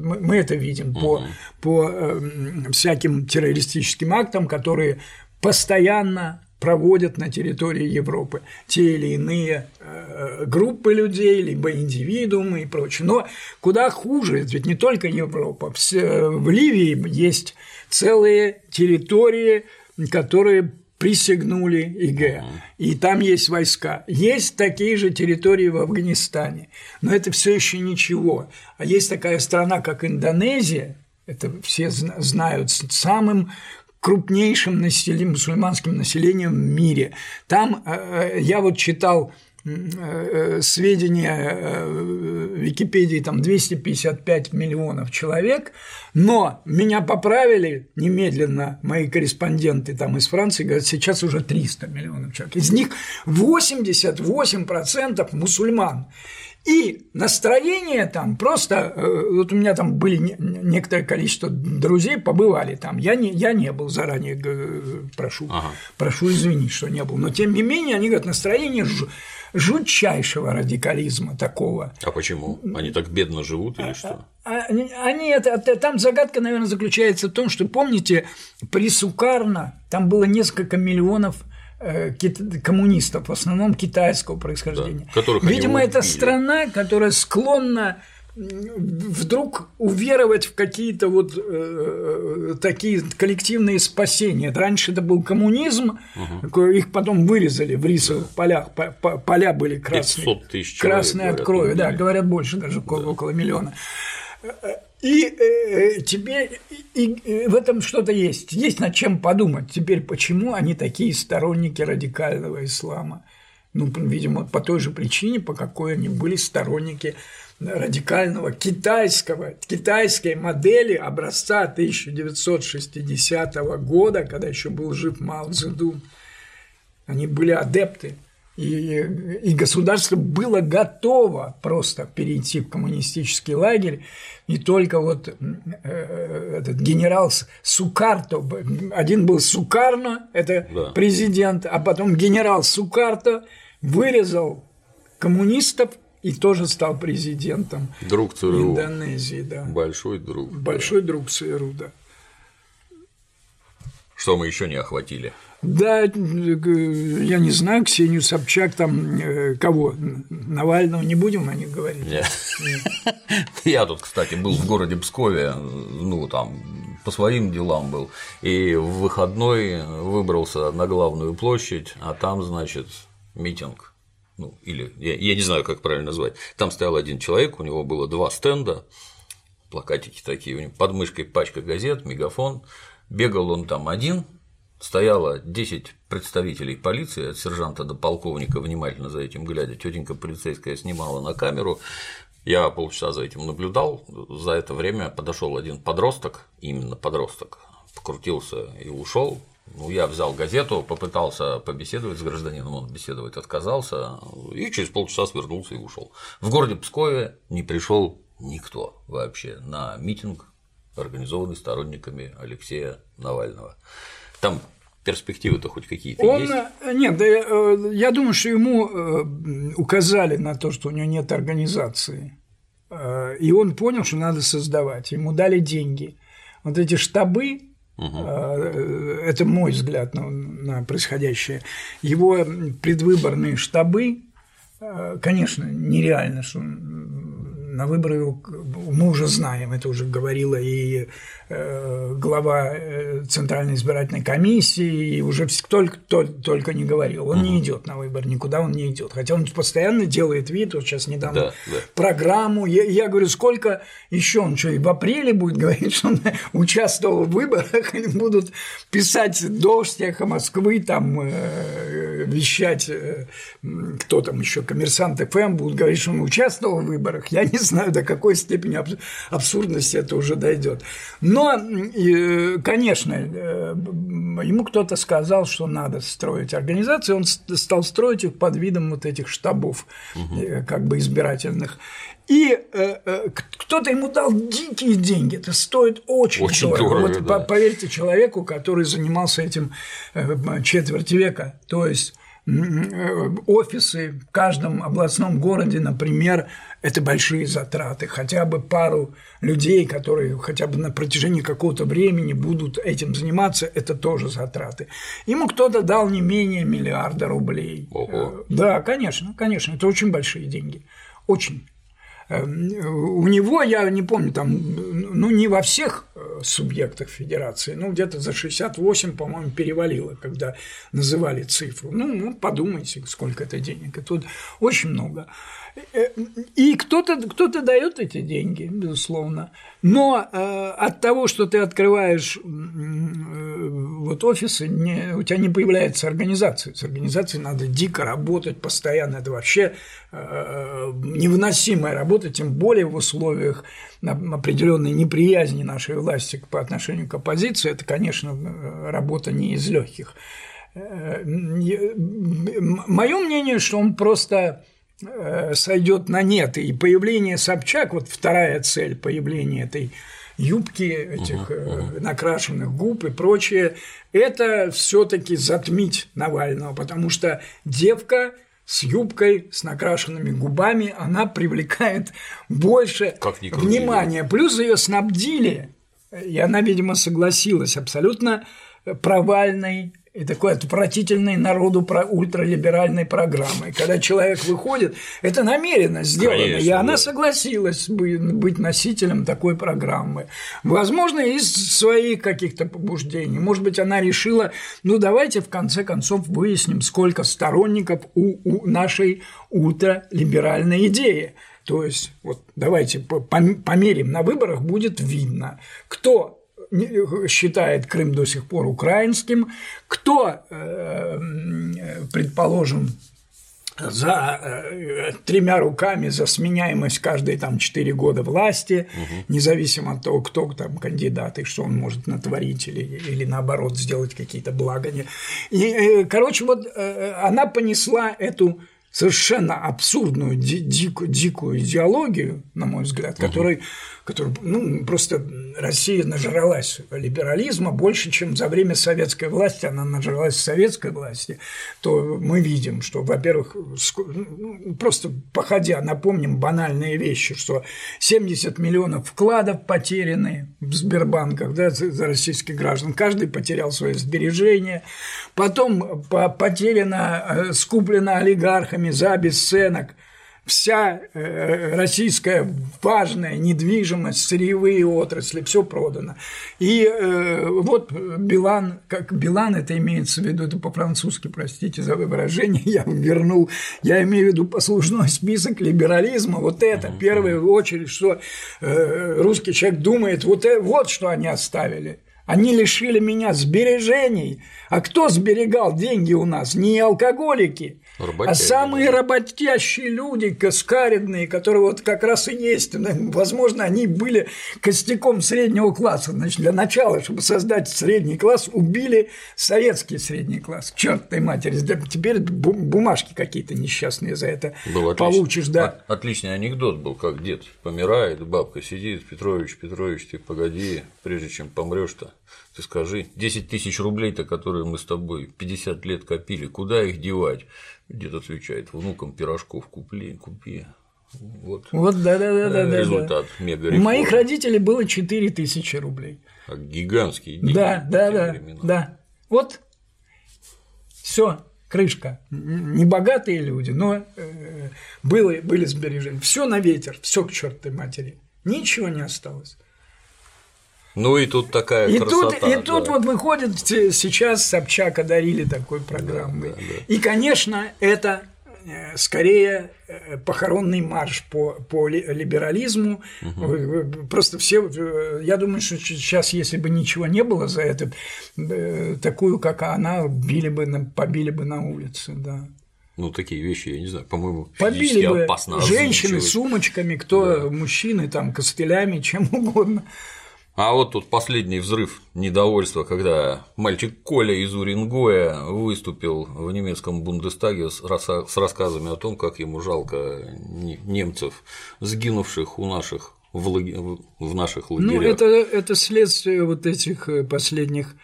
[0.00, 1.22] мы это видим по,
[1.60, 2.20] по э,
[2.72, 5.00] всяким террористическим актам, которые
[5.40, 13.06] постоянно проводят на территории Европы те или иные э, группы людей, либо индивидуумы и прочее.
[13.06, 13.26] Но
[13.60, 15.72] куда хуже, ведь не только Европа.
[15.72, 17.54] В Ливии есть
[17.88, 19.64] целые территории,
[20.10, 22.42] которые присягнули ИГ,
[22.78, 24.04] и там есть войска.
[24.08, 26.70] Есть такие же территории в Афганистане,
[27.02, 28.50] но это все еще ничего.
[28.78, 30.96] А есть такая страна, как Индонезия,
[31.26, 33.52] это все зна- знают, с самым
[34.00, 37.12] крупнейшим населением, мусульманским населением в мире.
[37.46, 39.32] Там э, я вот читал
[39.64, 45.72] э, сведения э, Википедии, там 255 миллионов человек,
[46.14, 52.56] но меня поправили немедленно мои корреспонденты там из Франции, говорят, сейчас уже 300 миллионов человек.
[52.56, 52.90] Из них
[53.26, 56.06] 88% мусульман.
[56.68, 62.74] И настроение там просто, э, вот у меня там были не- некоторое количество друзей, побывали
[62.76, 64.36] там, я не, я не был заранее,
[65.16, 65.68] прошу, Ага.
[65.96, 69.08] прошу извинить, что не был, но тем не менее они говорят, настроение жу-
[69.54, 71.94] жутчайшего радикализма такого.
[72.02, 72.58] А почему?
[72.74, 74.26] Они так бедно живут или что?
[74.44, 78.26] А Они, они это, там загадка, наверное, заключается в том, что помните,
[78.70, 81.44] при Сукарно там было несколько миллионов
[82.62, 85.06] коммунистов, в основном китайского происхождения.
[85.06, 86.10] Да, которых Видимо, это убили.
[86.10, 88.02] страна, которая склонна
[88.38, 94.52] вдруг уверовать в какие-то вот э, такие коллективные спасения.
[94.52, 96.66] Раньше это был коммунизм, угу.
[96.66, 98.68] их потом вырезали в рисовых полях,
[99.26, 102.94] поля были красные, тысяч красные от крови, да, говорят больше, даже да.
[102.94, 103.74] около миллиона.
[105.00, 106.50] И э, тебе
[106.94, 109.70] и, и в этом что-то есть, есть над чем подумать.
[109.70, 113.24] Теперь почему они такие сторонники радикального ислама?
[113.74, 117.14] Ну, видимо, по той же причине, по какой они были сторонники
[117.60, 126.00] радикального китайского, китайской модели образца 1960 года, когда еще был жив Мао Цзэдун.
[127.06, 128.16] Они были адепты
[128.58, 134.04] и, и государство было готово просто перейти в коммунистический лагерь,
[134.48, 137.30] и только вот э, этот генерал
[137.62, 138.42] Сукарто,
[138.90, 140.90] один был Сукарно, это да.
[140.90, 143.44] президент, а потом генерал Сукарто
[143.80, 144.64] вырезал
[145.20, 145.90] коммунистов
[146.24, 148.72] и тоже стал президентом друг ЦРУ.
[148.72, 149.42] Индонезии.
[149.42, 149.66] Да.
[149.66, 150.50] Большой друг.
[150.50, 151.06] Большой да.
[151.06, 151.92] друг ЦРУ, да.
[154.16, 155.32] Что мы еще не охватили?
[155.60, 159.92] Да, я не знаю, Ксению Собчак, там э, кого?
[160.30, 162.06] Навального не будем о них говорить?
[162.06, 162.26] Нет.
[163.64, 166.62] Я тут, кстати, был в городе Пскове, ну, там,
[167.04, 172.86] по своим делам был, и в выходной выбрался на главную площадь, а там, значит,
[173.34, 173.94] митинг.
[174.36, 176.34] Ну, или я, я не знаю, как правильно назвать.
[176.56, 178.84] Там стоял один человек, у него было два стенда,
[179.70, 182.62] плакатики такие, у него под мышкой пачка газет, мегафон.
[183.10, 184.24] Бегал он там один,
[184.80, 191.20] стояло 10 представителей полиции, от сержанта до полковника, внимательно за этим глядя, тетенька полицейская снимала
[191.20, 191.80] на камеру,
[192.44, 197.58] я полчаса за этим наблюдал, за это время подошел один подросток, именно подросток,
[197.94, 199.40] покрутился и ушел.
[199.74, 204.18] Ну, я взял газету, попытался побеседовать с гражданином, он беседовать отказался,
[204.54, 206.10] и через полчаса свернулся и ушел.
[206.40, 210.46] В городе Пскове не пришел никто вообще на митинг,
[210.96, 213.76] организованный сторонниками Алексея Навального.
[214.40, 214.60] Там
[215.04, 216.52] перспективы-то хоть какие-то он, есть?
[216.82, 221.06] Э, нет, да, э, я думаю, что ему э, указали на то, что у него
[221.06, 222.36] нет организации.
[223.40, 225.12] И он понял, что надо создавать.
[225.12, 226.16] Ему дали деньги.
[226.64, 227.62] Вот эти штабы,
[227.98, 228.16] Угу.
[228.16, 231.62] Это мой взгляд на, на происходящее.
[232.00, 232.46] Его
[232.80, 234.22] предвыборные штабы,
[235.20, 236.60] конечно, нереально, что
[237.78, 238.34] на выборы
[238.90, 241.06] мы уже знаем, это уже говорила и
[241.48, 247.28] э, глава э, Центральной избирательной комиссии, и уже только, только не говорил.
[247.28, 247.46] Он угу.
[247.46, 249.12] не идет на выбор, никуда он не идет.
[249.12, 251.78] Хотя он постоянно делает вид, вот сейчас недавно да, да.
[251.94, 252.66] программу.
[252.66, 256.20] Я, я говорю, сколько еще он что, и в апреле будет говорить, что он
[256.52, 258.50] участвовал в выборах, они будут
[258.90, 262.90] писать дождь, эхо Москвы, там э, вещать,
[264.00, 267.28] кто там еще, коммерсант ФМ, будут говорить, что он участвовал в выборах.
[267.28, 268.78] Я не знаю, до какой степени
[269.30, 270.82] абсурдности это уже дойдет.
[271.20, 271.52] Но,
[272.62, 273.74] конечно, э,
[274.44, 279.28] ему кто-то сказал, что надо строить организации, он стал строить их под видом вот этих
[279.28, 280.64] штабов, угу.
[280.66, 281.78] как бы избирательных.
[282.26, 286.96] И э, кто-то ему дал дикие деньги, это стоит очень, очень дорого.
[286.96, 287.40] дорого вот, да.
[287.40, 289.72] Поверьте человеку, который занимался этим
[290.62, 292.14] четверть века, то есть
[293.46, 296.48] офисы в каждом областном городе, например,
[296.82, 298.06] это большие затраты.
[298.06, 303.94] Хотя бы пару людей, которые хотя бы на протяжении какого-то времени будут этим заниматься, это
[303.94, 304.88] тоже затраты.
[305.26, 307.88] Ему кто-то дал не менее миллиарда рублей.
[307.90, 308.44] Ого.
[308.48, 310.86] Да, конечно, конечно, это очень большие деньги.
[311.26, 311.68] Очень.
[312.28, 317.90] Эм, у него, я не помню, там, ну, не во всех э, субъектах федерации, ну,
[317.90, 320.54] где-то за 68, по-моему, перевалило, когда
[320.92, 321.90] называли цифру.
[321.90, 324.04] Ну, ну, подумайте, сколько это денег.
[324.04, 324.24] Тут
[324.60, 325.26] очень много.
[326.56, 329.52] И кто-то кто дает эти деньги, безусловно.
[329.82, 336.08] Но э, от того, что ты открываешь э, вот офисы, не, у тебя не появляется
[336.08, 336.74] организация.
[336.74, 339.18] С организацией надо дико работать постоянно.
[339.18, 339.74] Это вообще
[340.10, 343.64] э, невыносимая работа, тем более в условиях
[344.02, 347.70] определенной неприязни нашей власти по отношению к оппозиции.
[347.70, 350.14] Это, конечно, работа не из легких.
[350.74, 354.64] Мое мнение, что он просто
[355.00, 356.58] Э, сойдет на нет.
[356.58, 359.92] И появление Собчак, вот вторая цель появления этой
[360.36, 363.76] юбки, этих uh-huh, накрашенных губ и прочее,
[364.12, 368.32] это все-таки затмить Навального, потому что девка
[368.68, 372.12] с юбкой, с накрашенными губами, она привлекает
[372.50, 374.24] больше внимания.
[374.24, 375.74] Плюс ее снабдили,
[376.12, 378.44] и она, видимо, согласилась, абсолютно
[379.00, 383.72] провальной и такой отвратительной народу про ультралиберальной программой.
[383.72, 386.96] Когда человек выходит, это намеренно сделано, Конечно, и она да.
[386.96, 390.26] согласилась быть носителем такой программы.
[390.64, 393.38] Возможно, из своих каких-то побуждений.
[393.38, 394.52] Может быть, она решила,
[394.82, 401.34] ну давайте в конце концов выясним, сколько сторонников у, у нашей ультралиберальной идеи.
[401.64, 406.37] То есть, вот давайте померим на выборах, будет видно, кто
[407.28, 409.48] считает Крым до сих пор украинским,
[409.86, 411.18] кто, э,
[412.12, 412.90] предположим,
[413.78, 419.24] за э, тремя руками за сменяемость каждые там четыре года власти, угу.
[419.28, 424.14] независимо от того, кто там кандидат и что он может натворить или, или наоборот сделать
[424.14, 424.90] какие-то блага.
[425.50, 428.60] И, э, короче, вот она понесла эту
[428.90, 433.60] совершенно абсурдную, дикую, дикую идеологию, на мой взгляд, которой
[434.08, 435.22] который, ну, просто
[435.58, 439.66] Россия нажралась либерализма больше, чем за время советской власти.
[439.66, 441.40] Она нажралась советской власти,
[441.82, 447.64] то мы видим, что, во-первых, ну, просто походя, напомним банальные вещи, что
[447.98, 454.84] 70 миллионов вкладов потеряны в Сбербанках да, за российских граждан, каждый потерял свои сбережения,
[455.34, 456.02] потом
[456.38, 459.96] потеряно, э, скуплено олигархами за бесценок–
[460.48, 466.16] вся э, российская важная недвижимость, сырьевые отрасли, все продано.
[466.58, 472.62] И э, вот Билан, как Билан это имеется в виду, это по-французски, простите за выражение,
[472.64, 473.50] я вернул,
[473.82, 478.20] я имею в виду послужной список либерализма, вот это, в первую очередь, что
[478.60, 482.00] э, русский человек думает, вот, вот что они оставили.
[482.28, 484.42] Они лишили меня сбережений.
[484.68, 486.54] А кто сберегал деньги у нас?
[486.54, 488.98] Не алкоголики, Работяги, а самые да.
[488.98, 494.28] работящие люди, каскаридные, которые вот как раз и есть, ну, возможно, они были
[494.60, 496.12] костяком среднего класса.
[496.12, 500.72] Значит, для начала, чтобы создать средний класс, убили советский средний класс.
[500.76, 505.82] Черт ты матери, теперь бумажки какие-то несчастные за это был получишь, да.
[505.88, 512.12] Отличный анекдот был, как дед помирает, бабка сидит, Петрович, Петрович, ты погоди, прежде чем помрешь-то,
[512.54, 517.46] ты скажи, 10 тысяч рублей-то, которые мы с тобой 50 лет копили, куда их девать?
[517.88, 520.66] Дед отвечает, внукам пирожков купи, купи.
[521.14, 523.44] Вот, вот да, да, да, да, результат да.
[523.46, 526.20] мега У моих родителей было 4 тысячи рублей.
[526.46, 527.54] А гигантские деньги.
[527.54, 528.60] Да, да, да, времена.
[528.62, 529.00] да.
[529.30, 529.60] Вот
[530.92, 532.20] все, крышка.
[532.30, 534.68] Не богатые люди, но э,
[535.02, 536.20] были, были сбережения.
[536.20, 538.18] Все на ветер, все к чертовой матери.
[538.44, 539.56] Ничего не осталось.
[540.98, 542.38] Ну и тут такая и красота.
[542.38, 542.62] Тут, и да.
[542.62, 546.50] тут вот выходит сейчас Собчак одарили такой программой.
[546.50, 546.94] Да, да, да.
[546.94, 548.22] И, конечно, это
[548.66, 553.00] э, скорее э, похоронный марш по, по либерализму.
[553.22, 554.08] Угу.
[554.10, 557.92] Просто все, э, я думаю, что сейчас, если бы ничего не было за это,
[559.00, 562.48] такую, как она, били бы, побили бы на улице, да.
[562.96, 567.50] Ну, такие вещи, я не знаю, по-моему, Побили бы опасно женщины с сумочками, кто да.
[567.50, 569.84] мужчины, там, костылями, чем угодно.
[570.58, 577.70] А вот тут последний взрыв недовольства, когда мальчик Коля из Уренгоя выступил в немецком Бундестаге
[577.70, 577.80] с
[578.36, 580.36] рассказами о том, как ему жалко
[580.84, 581.44] немцев,
[581.78, 583.74] сгинувших у наших в, лаги...
[584.18, 584.94] в наших лагерях.
[584.94, 587.96] Ну, это, это следствие вот этих э, последних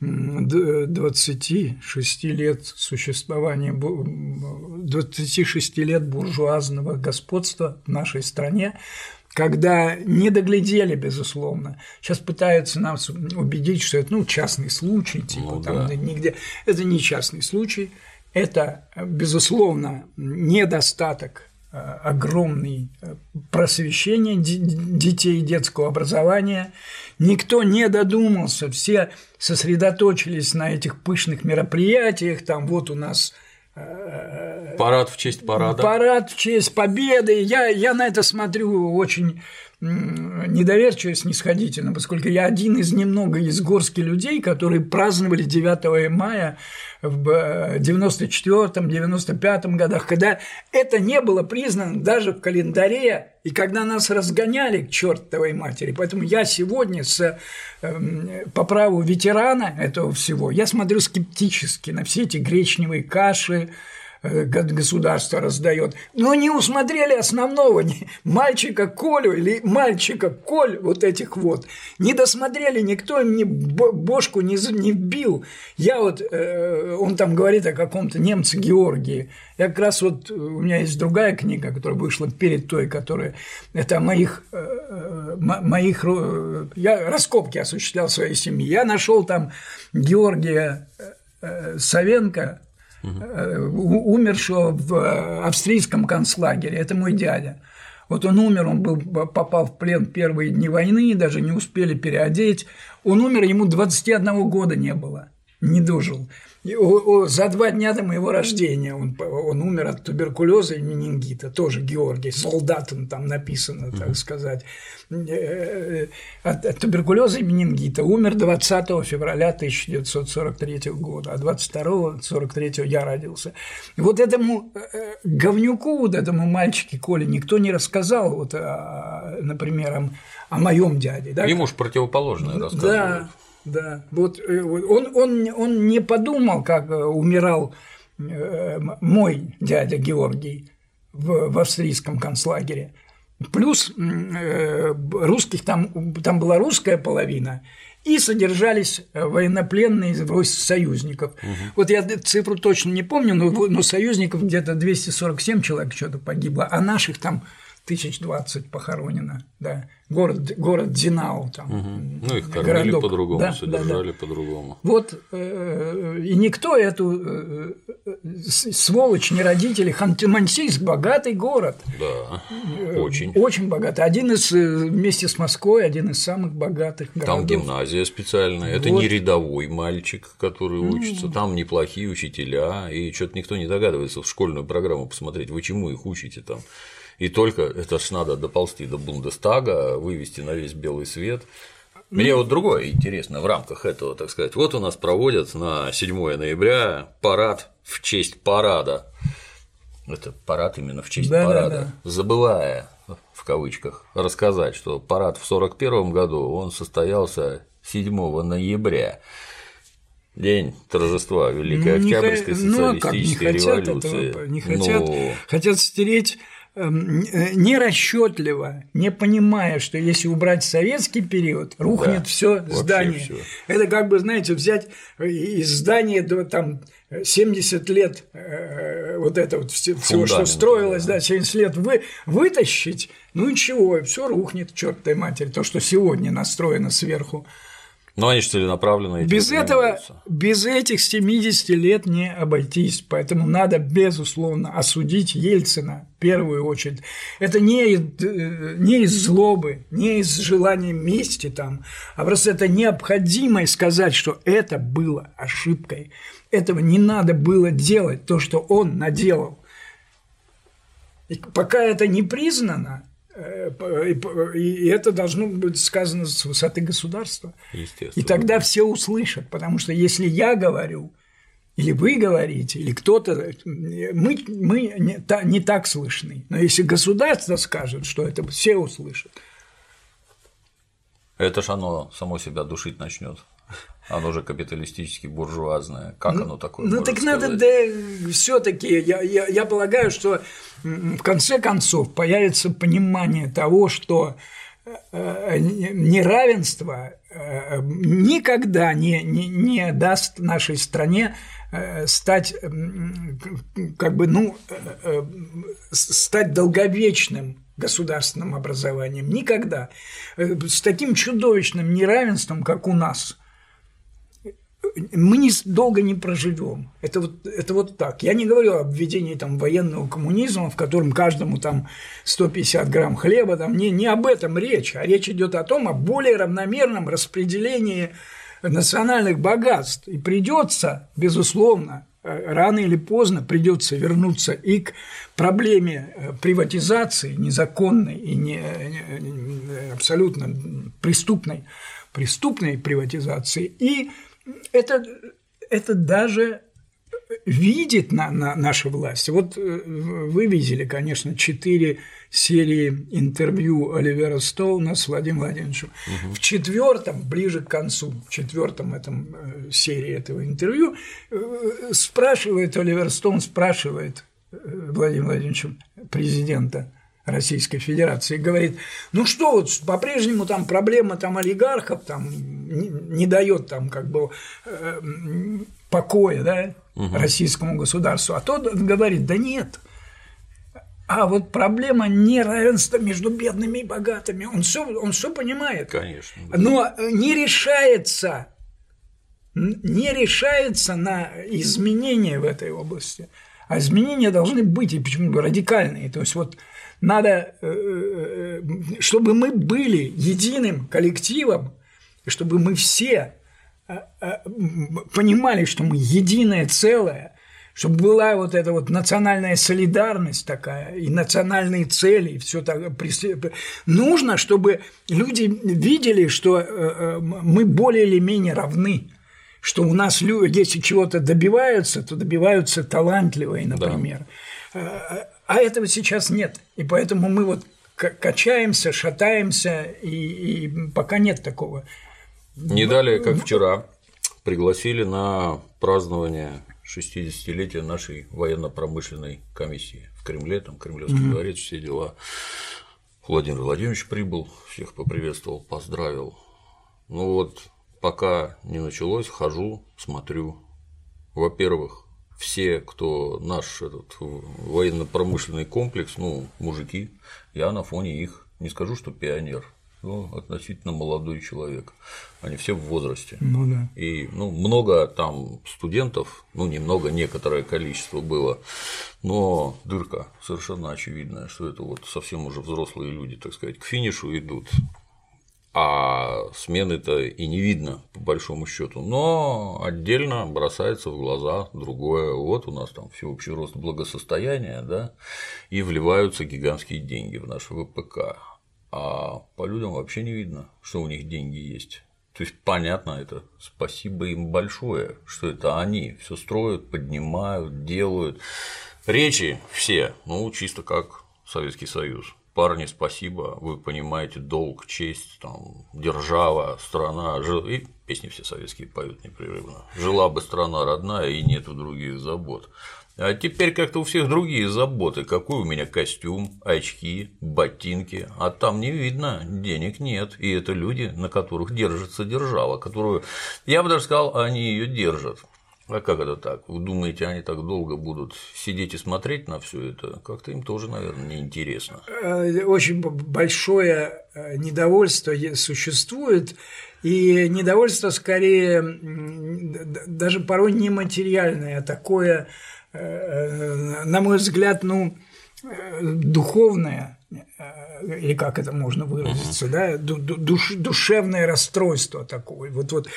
[0.00, 8.78] 26 лет существования, 26 лет буржуазного господства в нашей стране,
[9.32, 11.80] когда не доглядели, безусловно.
[12.00, 15.94] Сейчас пытаются нас убедить, что это ну, частный случай, типа ну, там да.
[15.94, 16.34] нигде.
[16.66, 17.92] Это не частный случай,
[18.32, 23.14] это, безусловно, недостаток э, огромный э,
[23.50, 26.72] просвещения детей детского образования.
[27.18, 33.32] Никто не додумался, все сосредоточились на этих пышных мероприятиях, там вот у нас
[34.76, 35.82] Парад в честь парада.
[35.82, 37.40] Парад в честь победы.
[37.40, 39.42] Я, я на это смотрю очень
[39.80, 46.58] недоверчиво, снисходительно, поскольку я один из немного из горски людей, которые праздновали 9 мая
[47.00, 50.38] в 94-95 годах, когда
[50.70, 55.92] это не было признано даже в календаре, и когда нас разгоняли к чертовой матери.
[55.92, 57.38] Поэтому я сегодня с,
[57.80, 63.70] э, по праву ветерана этого всего, я смотрю скептически на все эти гречневые каши,
[64.22, 65.94] государство раздает.
[66.14, 67.84] Но не усмотрели основного
[68.24, 71.66] мальчика Колю или мальчика Коль вот этих вот.
[71.98, 75.44] Не досмотрели, никто им не бошку не, не вбил.
[75.76, 79.30] Я вот, э, он там говорит о каком-то немце Георгии.
[79.56, 83.34] Я как раз вот, у меня есть другая книга, которая вышла перед той, которая,
[83.72, 86.04] это о моих, э, моих,
[86.76, 88.66] я раскопки осуществлял своей семье.
[88.66, 89.52] Я нашел там
[89.92, 90.88] Георгия
[91.40, 92.60] э, Савенко,
[93.02, 94.14] угу.
[94.14, 96.78] умершего в австрийском концлагере.
[96.78, 97.60] Это мой дядя.
[98.08, 98.96] Вот он умер, он был,
[99.26, 102.66] попал в плен первые дни войны, даже не успели переодеть.
[103.04, 105.28] Он умер, ему 21 года не было,
[105.60, 106.28] не дожил.
[106.62, 112.32] За два дня до моего рождения он, он умер от туберкулеза и менингита, тоже Георгий,
[112.32, 114.62] солдатом там написано, так сказать.
[115.10, 116.06] Э, э,
[116.42, 123.54] от, от туберкулеза и менингита умер 20 февраля 1943 года, а 22 43 я родился.
[123.96, 130.10] Вот этому э, говнюку, вот этому мальчике Коле никто не рассказал, вот, например, о,
[130.50, 131.32] о моем дяде.
[131.32, 131.46] Да?
[131.46, 132.82] Ему же противоположное рассказывают.
[132.82, 133.30] Да,
[133.64, 137.74] да, вот он, он, он не подумал, как умирал
[138.18, 140.70] мой дядя Георгий
[141.12, 142.94] в, в австрийском концлагере.
[143.52, 147.62] Плюс э, русских там, там была русская половина,
[148.04, 151.32] и содержались военнопленные союзников.
[151.42, 151.54] Угу.
[151.76, 156.80] Вот я цифру точно не помню, но, но союзников где-то 247 человек что-то погибло, а
[156.80, 157.44] наших там
[157.90, 159.88] тысяч двадцать похоронено, да.
[160.10, 161.66] Город, город Динау там.
[161.66, 162.26] Угу.
[162.28, 164.26] Ну, их кормили по-другому, да, содержали да, да.
[164.26, 164.78] по-другому.
[164.84, 167.74] Вот, э, и никто эту э,
[168.48, 171.76] сволочь, не родители, Ханты-Мансийск– богатый город.
[171.98, 172.42] Да,
[173.00, 173.32] очень.
[173.34, 174.04] Очень богатый.
[174.04, 177.36] Один из, вместе с Москвой, один из самых богатых городов.
[177.36, 179.00] Там гимназия специальная, это вот.
[179.00, 184.64] не рядовой мальчик, который учится, там неплохие учителя, и что-то никто не догадывается в школьную
[184.64, 186.60] программу посмотреть, вы чему их учите там.
[187.20, 191.42] И только это ж надо доползти до Бундестага, вывести на весь белый свет.
[192.08, 194.56] Мне вот другое интересно в рамках этого, так сказать.
[194.56, 199.06] Вот у нас проводят на 7 ноября парад в честь парада.
[200.08, 201.68] Это парад именно в честь да, парада.
[201.68, 202.10] Да, да.
[202.10, 202.90] Забывая
[203.34, 209.20] в кавычках рассказать, что парад в 1941 году он состоялся 7 ноября.
[210.34, 214.30] День торжества Великой Октябрьской ну, социалистической ну, как, не революции.
[214.30, 215.32] Этого, не хотят, Но...
[215.48, 216.38] хотят стереть
[216.76, 223.20] нерасчетливо, не понимая, что если убрать советский период, рухнет да, все здание.
[223.20, 223.36] Всё.
[223.66, 226.80] Это как бы, знаете, взять из здания до там
[227.24, 233.48] 70 лет э, вот это вот всего, что строилось, да, 70 лет вы, вытащить, ну
[233.48, 237.46] и чего, все рухнет, черт ты матери, то, что сегодня настроено сверху.
[238.16, 239.98] Но они же целенаправленно Без этого,
[240.28, 247.00] без этих 70 лет не обойтись, поэтому надо, безусловно, осудить Ельцина в первую очередь.
[247.38, 251.84] Это не, не из злобы, не из желания мести там,
[252.16, 256.10] а просто это необходимо сказать, что это было ошибкой.
[256.50, 259.60] Этого не надо было делать, то, что он наделал.
[261.28, 263.09] И пока это не признано, Э,
[264.54, 267.54] и это должно быть сказано с высоты государства.
[268.14, 271.12] И тогда все услышат, потому что если я говорю,
[271.76, 276.44] или вы говорите, или кто-то, мы, мы не, не так слышны.
[276.48, 279.32] Но если государство скажет, что это все услышат.
[281.38, 283.38] Это ж оно само себя душить начнет.
[284.10, 286.16] Оно же капиталистически буржуазное.
[286.18, 286.88] Как ну, оно такое?
[286.88, 287.40] Ну так сказать?
[287.40, 290.42] надо, да, все-таки я, я, я полагаю, что
[290.82, 294.36] в конце концов появится понимание того, что
[295.12, 301.36] э, неравенство э, никогда не, не, не даст нашей стране
[301.70, 302.54] э, стать
[303.96, 304.56] как бы ну
[305.92, 309.88] стать долговечным государственным образованием никогда
[310.36, 313.39] с таким чудовищным неравенством как у нас
[315.12, 316.90] мы не, долго не проживем.
[317.00, 318.22] Это вот, это вот так.
[318.22, 321.88] Я не говорю об введении там, военного коммунизма, в котором каждому там
[322.24, 325.92] 150 грамм хлеба, там, не, не об этом речь, а речь идет о том, о
[325.92, 328.10] более равномерном распределении
[328.62, 330.08] национальных богатств.
[330.08, 334.92] И придется, безусловно, э, рано или поздно придется вернуться и к
[335.36, 338.62] проблеме э, приватизации незаконной и не,
[339.20, 340.54] не, абсолютно
[341.00, 341.64] преступной,
[342.12, 344.10] преступной приватизации и
[344.72, 345.02] это,
[345.70, 346.62] это даже
[347.46, 349.28] видит на, на наша власть.
[349.28, 351.98] Вот э, вы видели, конечно, четыре
[352.30, 355.90] серии интервью Оливера Стоуна с Владимиром Владимировичем.
[356.06, 356.34] Угу.
[356.34, 360.96] В четвертом, ближе к концу, в четвертом этом э, серии этого интервью
[361.30, 365.70] э, спрашивает Оливер Стоун, спрашивает Владимира Владимировича,
[366.10, 366.92] президента,
[367.30, 368.78] Российской Федерации, говорит,
[369.12, 374.30] ну что, вот по-прежнему там проблема там олигархов там не, не дает там как бы
[374.66, 375.00] э,
[375.90, 377.16] покоя, да, угу.
[377.16, 379.80] российскому государству, а тот говорит, да нет,
[381.06, 386.58] а вот проблема неравенства между бедными и богатыми, он все, он все понимает, конечно, да.
[386.58, 388.46] но не решается
[389.54, 393.28] не решается на изменения в этой области.
[393.68, 396.10] А изменения должны быть, и почему радикальные.
[396.10, 396.56] То есть вот
[397.00, 398.62] надо, э, э,
[399.00, 401.72] чтобы мы были единым коллективом,
[402.26, 403.34] чтобы мы все
[403.88, 403.98] э,
[405.14, 407.36] понимали, что мы единое целое,
[407.72, 412.92] чтобы была вот эта вот национальная солидарность такая, и национальные цели, и все так.
[413.86, 419.10] Нужно, чтобы люди видели, что мы более или менее равны
[419.62, 424.24] что у нас люди, если чего-то добиваются, то добиваются талантливые, например.
[424.72, 425.28] Да.
[425.50, 426.60] А этого сейчас нет.
[426.76, 431.84] И поэтому мы вот качаемся, шатаемся, и, и пока нет такого.
[432.54, 433.84] Не далее, как вчера,
[434.44, 441.30] пригласили на празднование 60-летия нашей военно-промышленной комиссии в Кремле, там Кремлевский mm-hmm.
[441.32, 442.14] дворец, все дела.
[443.26, 446.38] Владимир Владимирович прибыл, всех поприветствовал, поздравил.
[447.08, 447.70] Ну вот,
[448.00, 450.62] пока не началось, хожу, смотрю.
[451.34, 452.06] Во-первых,
[452.40, 457.10] все, кто наш этот военно-промышленный комплекс, ну, мужики,
[457.52, 459.62] я на фоне их, не скажу, что пионер,
[460.02, 461.92] но относительно молодой человек.
[462.40, 463.36] Они все в возрасте.
[463.40, 463.90] Ну да.
[463.94, 468.58] И ну, много там студентов, ну немного, некоторое количество было,
[469.22, 474.36] но дырка совершенно очевидная, что это вот совсем уже взрослые люди, так сказать, к финишу
[474.38, 474.70] идут
[475.72, 479.00] а смены-то и не видно, по большому счету.
[479.00, 482.34] Но отдельно бросается в глаза другое.
[482.34, 485.14] Вот у нас там всеобщий рост благосостояния, да,
[485.70, 488.38] и вливаются гигантские деньги в наш ВПК.
[488.90, 492.02] А по людям вообще не видно, что у них деньги есть.
[492.32, 498.40] То есть понятно это, спасибо им большое, что это они все строят, поднимают, делают.
[499.06, 506.78] Речи все, ну, чисто как Советский Союз парни, спасибо, вы понимаете долг, честь, там, держава,
[506.80, 507.66] страна, жил...
[507.66, 509.84] и песни все советские поют непрерывно.
[509.96, 512.70] Жила бы страна родная и нету других забот.
[513.16, 515.24] А теперь как-то у всех другие заботы.
[515.24, 518.26] Какой у меня костюм, очки, ботинки.
[518.38, 520.36] А там не видно, денег нет.
[520.38, 523.22] И это люди, на которых держится держава, которую,
[523.66, 525.40] я бы даже сказал, они ее держат.
[525.92, 526.68] А как это так?
[526.68, 530.20] Вы думаете, они так долго будут сидеть и смотреть на все это?
[530.24, 532.02] Как-то им тоже, наверное, неинтересно.
[532.22, 536.54] Э, очень большое э, недовольство существует,
[537.02, 538.82] и недовольство скорее
[540.06, 542.46] даже порой нематериальное, а такое,
[542.92, 545.16] э, на мой взгляд, ну,
[546.02, 547.18] духовное,
[548.02, 552.70] или как это можно выразиться, да, душ, душевное расстройство такое.
[552.70, 553.08] Вот, вот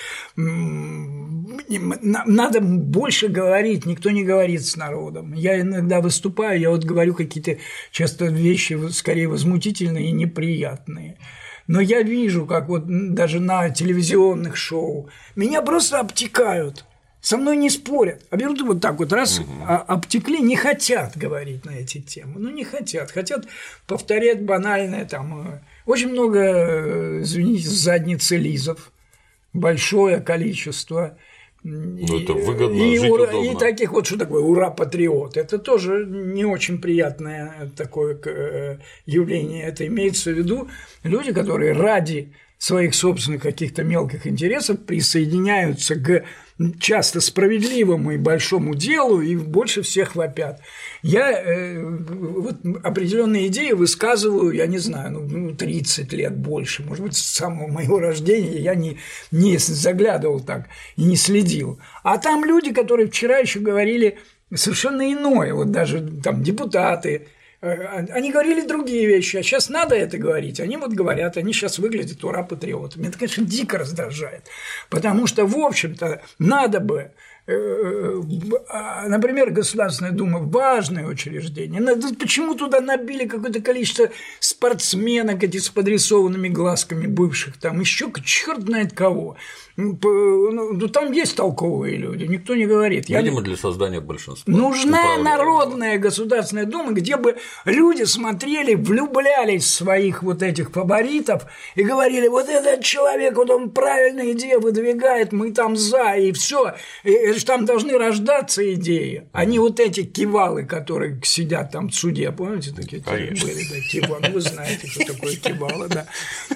[1.68, 5.34] надо больше говорить, никто не говорит с народом.
[5.34, 7.58] Я иногда выступаю, я вот говорю какие-то
[7.92, 11.18] часто вещи скорее возмутительные и неприятные.
[11.68, 16.86] Но я вижу, как вот даже на телевизионных шоу меня просто обтекают
[17.24, 19.48] со мной не спорят, а берут вот так вот раз угу.
[19.66, 23.46] обтекли, не хотят говорить на эти темы, ну не хотят, хотят
[23.88, 28.92] повторять банальное там, э, очень много, э, извините, задницы лизов,
[29.54, 31.18] большое количество.
[31.64, 36.44] Ну, это выгодно, и, жить ура, и таких вот, что такое ура-патриот, это тоже не
[36.44, 39.64] очень приятное такое э, явление.
[39.64, 40.68] Это имеется в виду
[41.04, 46.26] люди, которые ради своих собственных каких-то мелких интересов присоединяются к
[46.80, 50.62] часто справедливому и большому делу и больше всех вопят.
[51.02, 57.04] Я э, вот определенные идеи высказываю, я не знаю, ну, 30 ну, лет больше, может
[57.04, 59.00] быть, с самого моего рождения я не,
[59.32, 61.80] не заглядывал так и не следил.
[62.04, 64.20] А там люди, которые вчера еще говорили
[64.54, 67.28] совершенно иное, вот даже там депутаты,
[67.64, 70.60] они говорили другие вещи, а сейчас надо это говорить.
[70.60, 73.08] Они вот говорят, они сейчас выглядят ура-патриотами.
[73.08, 74.48] Это, конечно, дико раздражает,
[74.90, 77.12] потому что, в общем-то, надо бы
[77.43, 81.82] Э, а, например, Государственная Дума– важное учреждение.
[82.18, 88.94] Почему туда набили какое-то количество спортсменок эти с подрисованными глазками бывших, там еще черт знает
[88.94, 89.36] кого.
[89.76, 89.98] Ну,
[90.52, 93.10] ну, там есть толковые люди, никто не говорит.
[93.10, 94.54] Видимо, для создания большинства.
[94.54, 101.82] Нужна народная Государственная Дума, где бы люди смотрели, влюблялись в своих вот этих фаворитов и
[101.82, 106.76] говорили, вот этот человек, вот он правильные идеи выдвигает, мы там за, и все
[107.34, 111.96] это же там должны рождаться идеи, а не вот эти кивалы, которые сидят там в
[111.96, 113.48] суде, помните, такие конечно.
[113.48, 116.06] были, да, кивалы, вы знаете, что такое кивалы, да,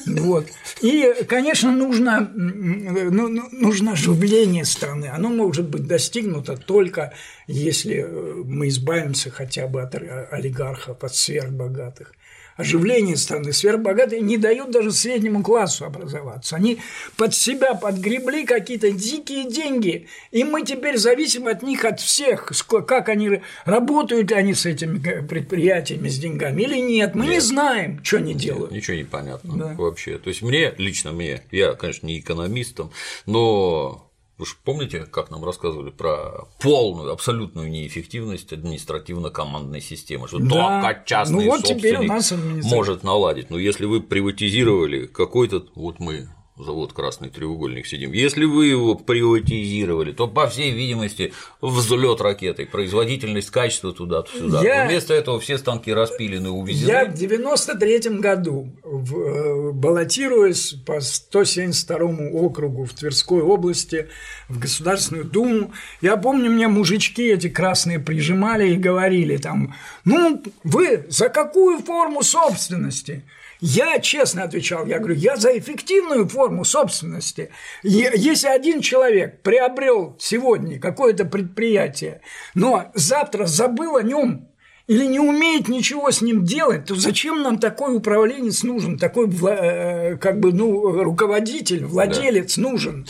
[0.06, 0.48] вот.
[0.82, 7.14] И, конечно, нужно, ну, ну, нужно оживление страны, оно может быть достигнуто только
[7.48, 12.14] если мы избавимся хотя бы от олигархов, от сверхбогатых.
[12.58, 16.56] Оживление страны, сверхбогатые не дают даже среднему классу образоваться.
[16.56, 16.80] Они
[17.16, 22.52] под себя подгребли какие-то дикие деньги, и мы теперь зависим от них, от всех,
[22.88, 27.16] как они работают ли они с этими предприятиями, с деньгами или нет.
[27.16, 27.36] Мы нет.
[27.36, 28.72] не знаем, что они делают.
[28.72, 29.74] Нет, ничего не понятно да.
[29.78, 30.18] вообще.
[30.18, 32.92] То есть мне, лично мне, я, конечно, не экономистом,
[33.26, 34.07] но
[34.38, 40.82] вы же помните, как нам рассказывали про полную, абсолютную неэффективность административно-командной системы, что да.
[40.82, 43.50] только частный ну, вот собственник может наладить.
[43.50, 46.30] Но если вы приватизировали какой-то, вот мы
[46.64, 48.12] завод Красный треугольник сидим.
[48.12, 54.64] Если вы его приватизировали, то, по всей видимости, взлет ракеты, производительность, качество туда-сюда.
[54.64, 54.88] Я...
[54.88, 56.90] Вместо этого все станки распилены, увезены.
[56.90, 64.08] Я в 93 году, э, баллотируясь по 172 округу в Тверской области
[64.50, 71.06] в Государственную Думу, я помню, мне мужички эти красные прижимали и говорили там, ну, вы
[71.10, 73.24] за какую форму собственности?
[73.60, 77.50] Я честно отвечал, я говорю, я за эффективную форму собственности.
[77.84, 82.22] Если один человек приобрел сегодня какое-то предприятие,
[82.54, 84.48] но завтра забыл о нем
[84.88, 90.18] или не умеет ничего с ним делать, то зачем нам такой управленец нужен, такой э,
[90.18, 92.62] как бы ну руководитель, владелец да.
[92.62, 93.08] нужен?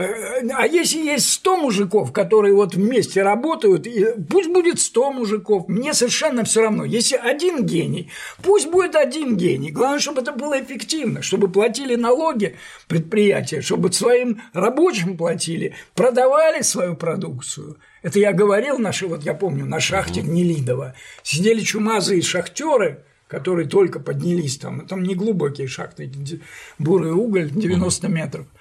[0.00, 3.86] Э, а если есть 100 мужиков, которые вот вместе работают,
[4.28, 6.84] пусть будет 100 мужиков, мне совершенно все равно.
[6.84, 8.10] Если один гений,
[8.42, 9.70] пусть будет один гений.
[9.70, 12.56] Главное, чтобы это было эффективно, чтобы платили налоги
[12.88, 17.76] предприятия, чтобы своим рабочим платили, продавали свою продукцию.
[18.02, 24.00] Это я говорил, наши, вот я помню, на шахте Гнилидова сидели чумазые шахтеры, которые только
[24.00, 26.10] поднялись там, там не глубокие шахты,
[26.78, 28.46] бурый уголь 90 метров–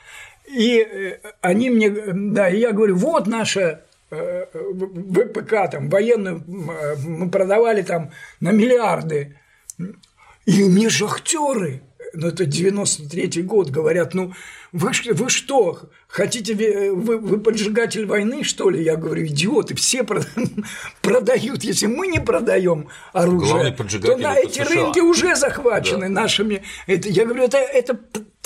[0.49, 7.29] и э, они мне, да, и я говорю, вот наша э, ВПК, там, военную, мы
[7.29, 9.37] продавали там на миллиарды.
[10.45, 11.83] И мне шахтеры,
[12.13, 14.33] ну это 93-й год, говорят, ну
[14.71, 16.55] вы, вы что, хотите,
[16.93, 18.83] вы, вы поджигатель войны, что ли?
[18.83, 20.03] Я говорю, идиоты, все
[21.01, 21.63] продают.
[21.63, 24.65] Если мы не продаем оружие, то на эти США.
[24.65, 26.21] рынки уже захвачены да.
[26.21, 26.63] нашими.
[26.87, 27.99] Это, я говорю, это, это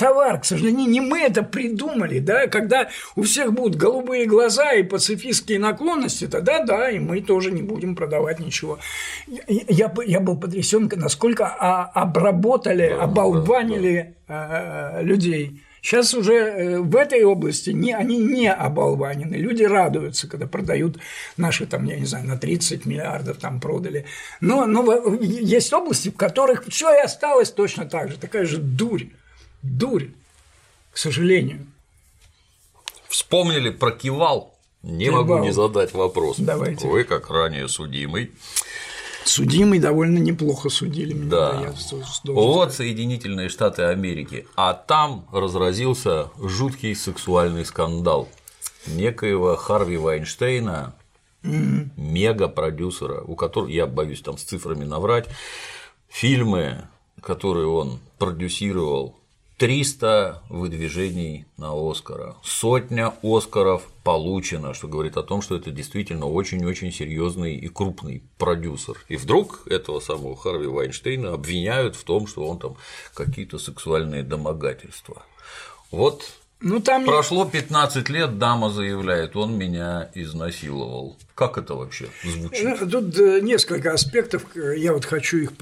[0.04, 4.84] товар, к сожалению, не мы это придумали, да, когда у всех будут голубые глаза и
[4.84, 8.80] пацифистские наклонности, тогда да, и мы тоже не будем продавать ничего.
[9.28, 15.00] Я, я был потрясен, насколько обработали, оболванили да.
[15.02, 15.62] людей.
[15.82, 19.36] Сейчас уже э, в этой области не, они не оболванены.
[19.36, 20.98] Люди радуются, когда продают
[21.38, 24.06] наши, там, я не знаю, на 30 миллиардов там продали.
[24.42, 28.18] Но, но есть области, в которых все и осталось точно так же.
[28.18, 29.08] Такая же дурь.
[29.64, 30.10] Дурь,
[30.92, 31.66] к сожалению.
[33.08, 34.54] Вспомнили про кивал.
[34.84, 35.26] Не Кивал.
[35.26, 36.36] могу не задать вопрос.
[36.38, 36.88] Давайте.
[36.88, 38.32] Вы, как ранее судимый,
[39.26, 41.30] Судимый довольно неплохо судили меня.
[41.30, 41.62] Да.
[41.62, 48.28] Я вот Соединительные Штаты Америки, а там разразился жуткий сексуальный скандал
[48.86, 50.94] некоего Харви Вайнштейна,
[51.44, 51.90] mm-hmm.
[51.96, 55.30] мега-продюсера, у которого, я боюсь там с цифрами наврать,
[56.10, 56.86] фильмы,
[57.22, 59.16] которые он продюсировал
[59.64, 66.92] 300 выдвижений на Оскара, сотня Оскаров получено, что говорит о том, что это действительно очень-очень
[66.92, 68.98] серьезный и крупный продюсер.
[69.08, 72.76] И вдруг этого самого Харви Вайнштейна обвиняют в том, что он там
[73.14, 75.24] какие-то сексуальные домогательства.
[75.92, 76.26] Вот
[76.66, 81.18] ну, там Прошло 15 лет, дама заявляет, он меня изнасиловал.
[81.36, 82.64] Как это вообще звучит?
[82.64, 85.54] Ну, тут э, несколько аспектов, я вот хочу их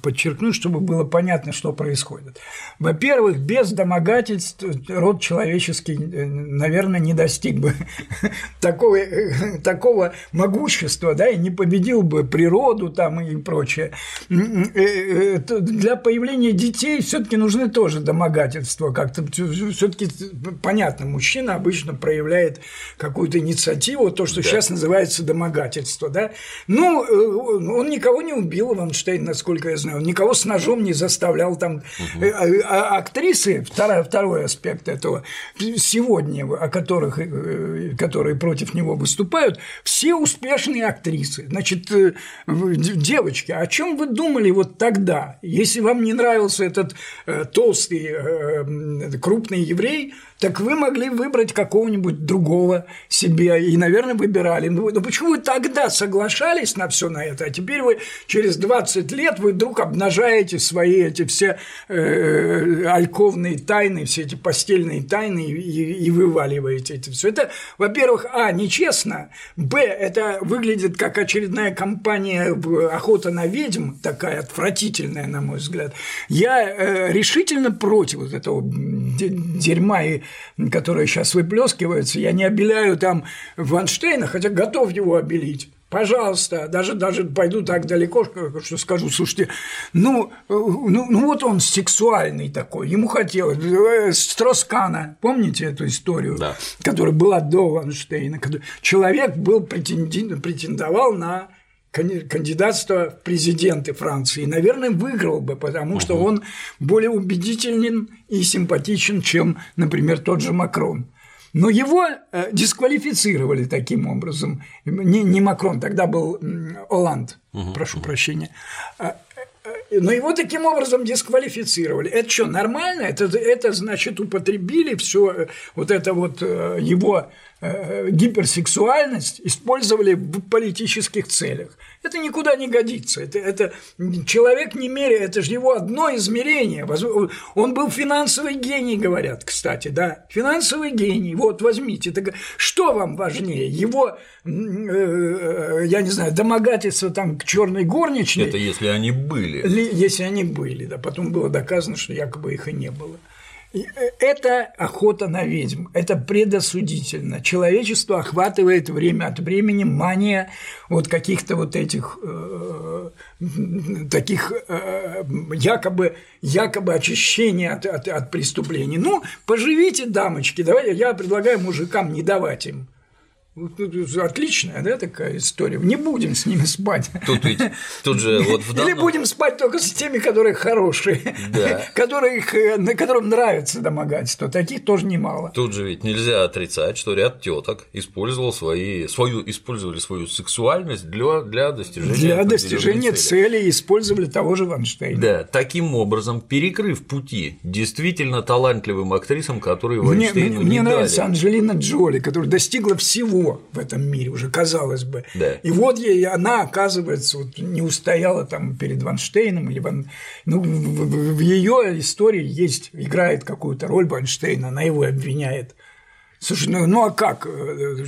[0.00, 2.38] подчеркнуть, чтобы было понятно, что происходит.
[2.78, 7.72] Во-первых, без домогательств род человеческий, э, наверное, не достиг бы
[8.60, 13.92] такого, э, такого могущества, да, и не победил бы природу там и прочее.
[14.28, 20.08] Для появления детей все таки нужны тоже домогательства, как-то все таки
[20.62, 22.60] понятно, мужчина обычно проявляет
[22.96, 24.42] какую-то инициативу, то, что да.
[24.42, 26.30] сейчас называется домогательство, да.
[26.66, 30.92] Ну, э, он никого не убил, Ванштейн, насколько я знаю, он никого с ножом не
[30.92, 31.76] заставлял там.
[31.76, 32.26] Угу.
[32.64, 35.24] А актрисы, второй, второй аспект этого,
[35.58, 41.46] сегодня, о которых, э, которые против него выступают, все успешные актрисы.
[41.48, 41.90] Значит,
[42.46, 46.94] девочки, о чем вы думали вот тогда, если вам не нравился этот
[47.52, 54.68] толстый, крупный еврей, так вы могли выбрать какого-нибудь другого себе и, наверное, выбирали.
[54.68, 59.10] Ну, ну почему вы тогда соглашались на все на это, а теперь вы через 20
[59.12, 61.58] лет вы вдруг обнажаете свои эти все
[61.88, 67.28] э, альковные тайны, все эти постельные тайны и, и вываливаете это все.
[67.28, 72.54] Это, во-первых, а, нечестно, б, это выглядит как очередная кампания
[72.92, 75.94] охота на ведьм, такая отвратительная, на мой взгляд.
[76.28, 80.20] Я э, решительно против вот этого дерьма и
[80.70, 83.24] которые сейчас выплескиваются, я не обеляю там
[83.56, 85.70] Ванштейна, хотя готов его обелить.
[85.88, 88.26] Пожалуйста, даже, даже пойду так далеко,
[88.64, 89.48] что скажу, слушайте,
[89.92, 96.56] ну, ну, ну вот он сексуальный такой, ему хотелось, э, Строскана, помните эту историю, да.
[96.82, 98.40] которая была до Ванштейна,
[98.80, 101.48] человек был претендовал на
[101.96, 106.42] кандидатство в президенты Франции, и, наверное, выиграл бы, потому что он
[106.78, 111.06] более убедителен и симпатичен, чем, например, тот же Макрон.
[111.56, 114.62] Но его э, дисквалифицировали таким образом.
[114.84, 116.38] Не, не Макрон, тогда был
[116.90, 117.72] Оланд, угу.
[117.72, 118.50] прошу прощения.
[118.98, 119.16] А,
[119.64, 122.10] э, но его таким образом дисквалифицировали.
[122.10, 123.02] Это что, нормально?
[123.04, 127.30] Это, это значит, употребили все э, вот это вот его
[127.60, 131.76] гиперсексуальность, использовали в политических целях.
[132.02, 133.22] Это никуда не годится.
[133.22, 133.72] Это, это
[134.26, 136.86] человек не меряет, это же его одно измерение.
[137.54, 141.34] Он был финансовый гений, говорят, кстати, да, финансовый гений.
[141.34, 147.44] Вот возьмите, так что вам важнее, его, э, э, я не знаю, домогательство там к
[147.44, 148.44] черной горничной?
[148.44, 149.66] Это если они были.
[149.94, 153.16] Если они были, да, потом было доказано, что якобы их и не было.
[153.76, 157.40] Э, это охота на ведьм, это предосудительно.
[157.40, 160.50] Человечество охватывает время от времени мания
[160.88, 163.10] вот каких-то вот этих э,
[164.10, 165.24] таких э,
[165.54, 168.98] якобы, якобы очищения от, от, от преступлений.
[168.98, 172.88] Ну, поживите, дамочки, давайте, я предлагаю мужикам не давать им
[173.56, 175.78] Отличная, да, такая история.
[175.78, 177.10] Не будем с ними спать.
[177.24, 177.58] Тут ведь
[178.04, 178.92] тут же вот в данном...
[178.92, 181.82] Или будем спать только с теми, которые хорошие, да.
[181.94, 184.48] которые, которым нравится домогательство.
[184.48, 185.52] Таких тоже немало.
[185.54, 191.40] Тут же ведь нельзя отрицать, что ряд теток использовал свои, свою, использовали свою сексуальность для,
[191.40, 193.48] для достижения Для достижения цели.
[193.48, 195.18] цели использовали того же Ванштейна.
[195.18, 200.94] Да, таким образом, перекрыв пути действительно талантливым актрисам, которые Ванштейну мне, не мне дали.
[200.94, 205.24] нравится Анджелина Джоли, которая достигла всего в этом мире уже, казалось бы.
[205.34, 205.52] Да.
[205.54, 210.10] И вот ей она, оказывается, вот не устояла там перед Ванштейном или Ван...
[210.44, 215.74] ну, в, в ее истории есть, играет какую-то роль Ванштейн, она его обвиняет.
[216.38, 217.46] Слушай, ну, ну а как?
[217.46, 218.04] Э,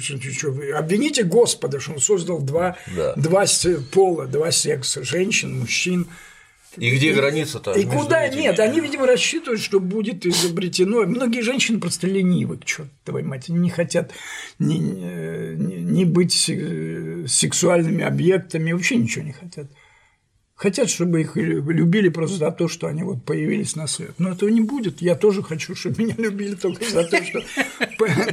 [0.76, 3.14] обвините Господа, что он создал два, да.
[3.16, 3.44] два
[3.92, 6.06] пола, два секса, женщин, мужчин.
[6.80, 7.72] И где граница-то?
[7.72, 8.26] И куда?
[8.26, 8.42] Этими?
[8.42, 11.04] Нет, они, видимо, рассчитывают, что будет изобретено.
[11.06, 14.12] Многие женщины просто ленивы, черт твою мать, они не хотят
[14.58, 16.50] ни, ни, ни быть
[17.30, 19.70] сексуальными объектами, вообще ничего не хотят.
[20.58, 24.10] Хотят, чтобы их любили просто за то, что они вот появились на свет.
[24.18, 25.00] Но этого не будет.
[25.00, 27.44] Я тоже хочу, чтобы меня любили только за то, что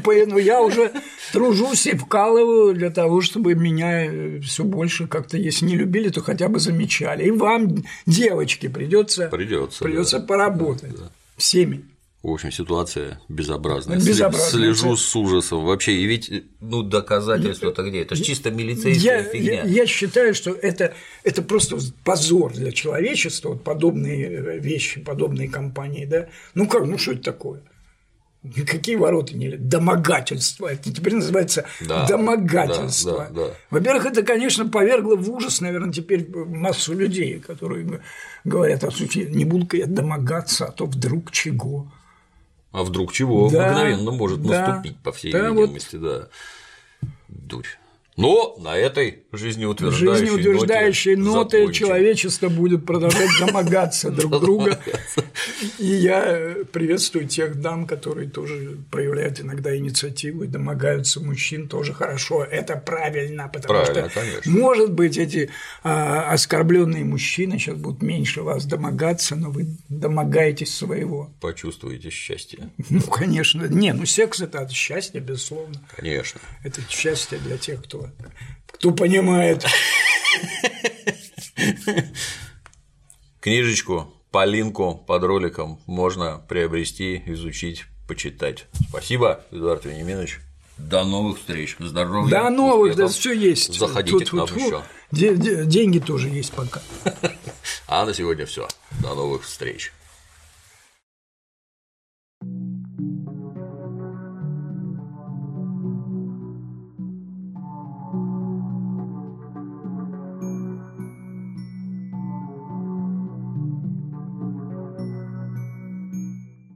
[0.03, 0.91] Поэтому я уже
[1.31, 6.21] тружусь и вкалываю для того, чтобы меня э, все больше как-то, если не любили, то
[6.21, 7.25] хотя бы замечали.
[7.25, 10.95] И вам, девочки, придется придется, поработать
[11.37, 11.85] всеми.
[12.25, 13.97] В общем, ситуация безобразная.
[13.97, 14.49] безобразная.
[14.49, 15.63] Слежу с ужасом.
[15.63, 18.01] Вообще, и ведь ну, доказательства-то где?
[18.01, 19.53] Это же чисто милицейская я, фигня.
[19.53, 25.49] Я, я считаю, что это, это просто позор для человечества, вот подобные э, вещи, подобные
[25.49, 26.05] компании.
[26.05, 26.27] Да?
[26.55, 27.61] Ну как, ну что это такое?
[28.41, 30.65] Никакие ворота не Домогательство.
[30.65, 33.27] Это теперь называется да, домогательство.
[33.29, 33.53] Да, да, да.
[33.69, 38.01] Во-первых, это, конечно, повергло в ужас, наверное, теперь массу людей, которые
[38.43, 41.91] говорят, а сути, не буду-ка я домогаться, а то вдруг чего.
[42.75, 43.49] А вдруг чего?
[43.49, 46.29] Да, Мгновенно может да, наступить, по всей да, видимости, вот...
[47.01, 47.09] да.
[47.29, 47.67] Дурь.
[48.17, 54.79] Но на этой жизнеутверждающей, жизнеутверждающей ноте, ноте человечество будет продолжать домогаться друг друга.
[55.79, 62.43] И я приветствую тех дам, которые тоже проявляют иногда инициативу и домогаются мужчин, тоже хорошо.
[62.43, 64.51] Это правильно, потому правильно, что, конечно.
[64.51, 65.49] может быть, эти
[65.83, 71.31] а, оскорбленные мужчины сейчас будут меньше вас домогаться, но вы домогаетесь своего.
[71.41, 72.69] Почувствуете счастье.
[72.89, 73.65] Ну, конечно.
[73.67, 75.75] Не, ну секс это от счастья, безусловно.
[75.95, 76.39] Конечно.
[76.63, 78.07] Это счастье для тех, кто
[78.75, 79.65] кто понимает.
[83.39, 88.65] Книжечку, полинку под роликом можно приобрести, изучить, почитать.
[88.89, 90.41] Спасибо, Эдуард Вениаминович.
[90.77, 91.77] До новых встреч.
[91.79, 92.29] Здоровья.
[92.29, 93.73] До новых, да, все есть.
[93.79, 94.83] Заходите Тут, к нам еще.
[95.11, 96.81] Деньги тоже есть пока.
[97.87, 98.67] А на сегодня все.
[99.01, 99.93] До новых встреч.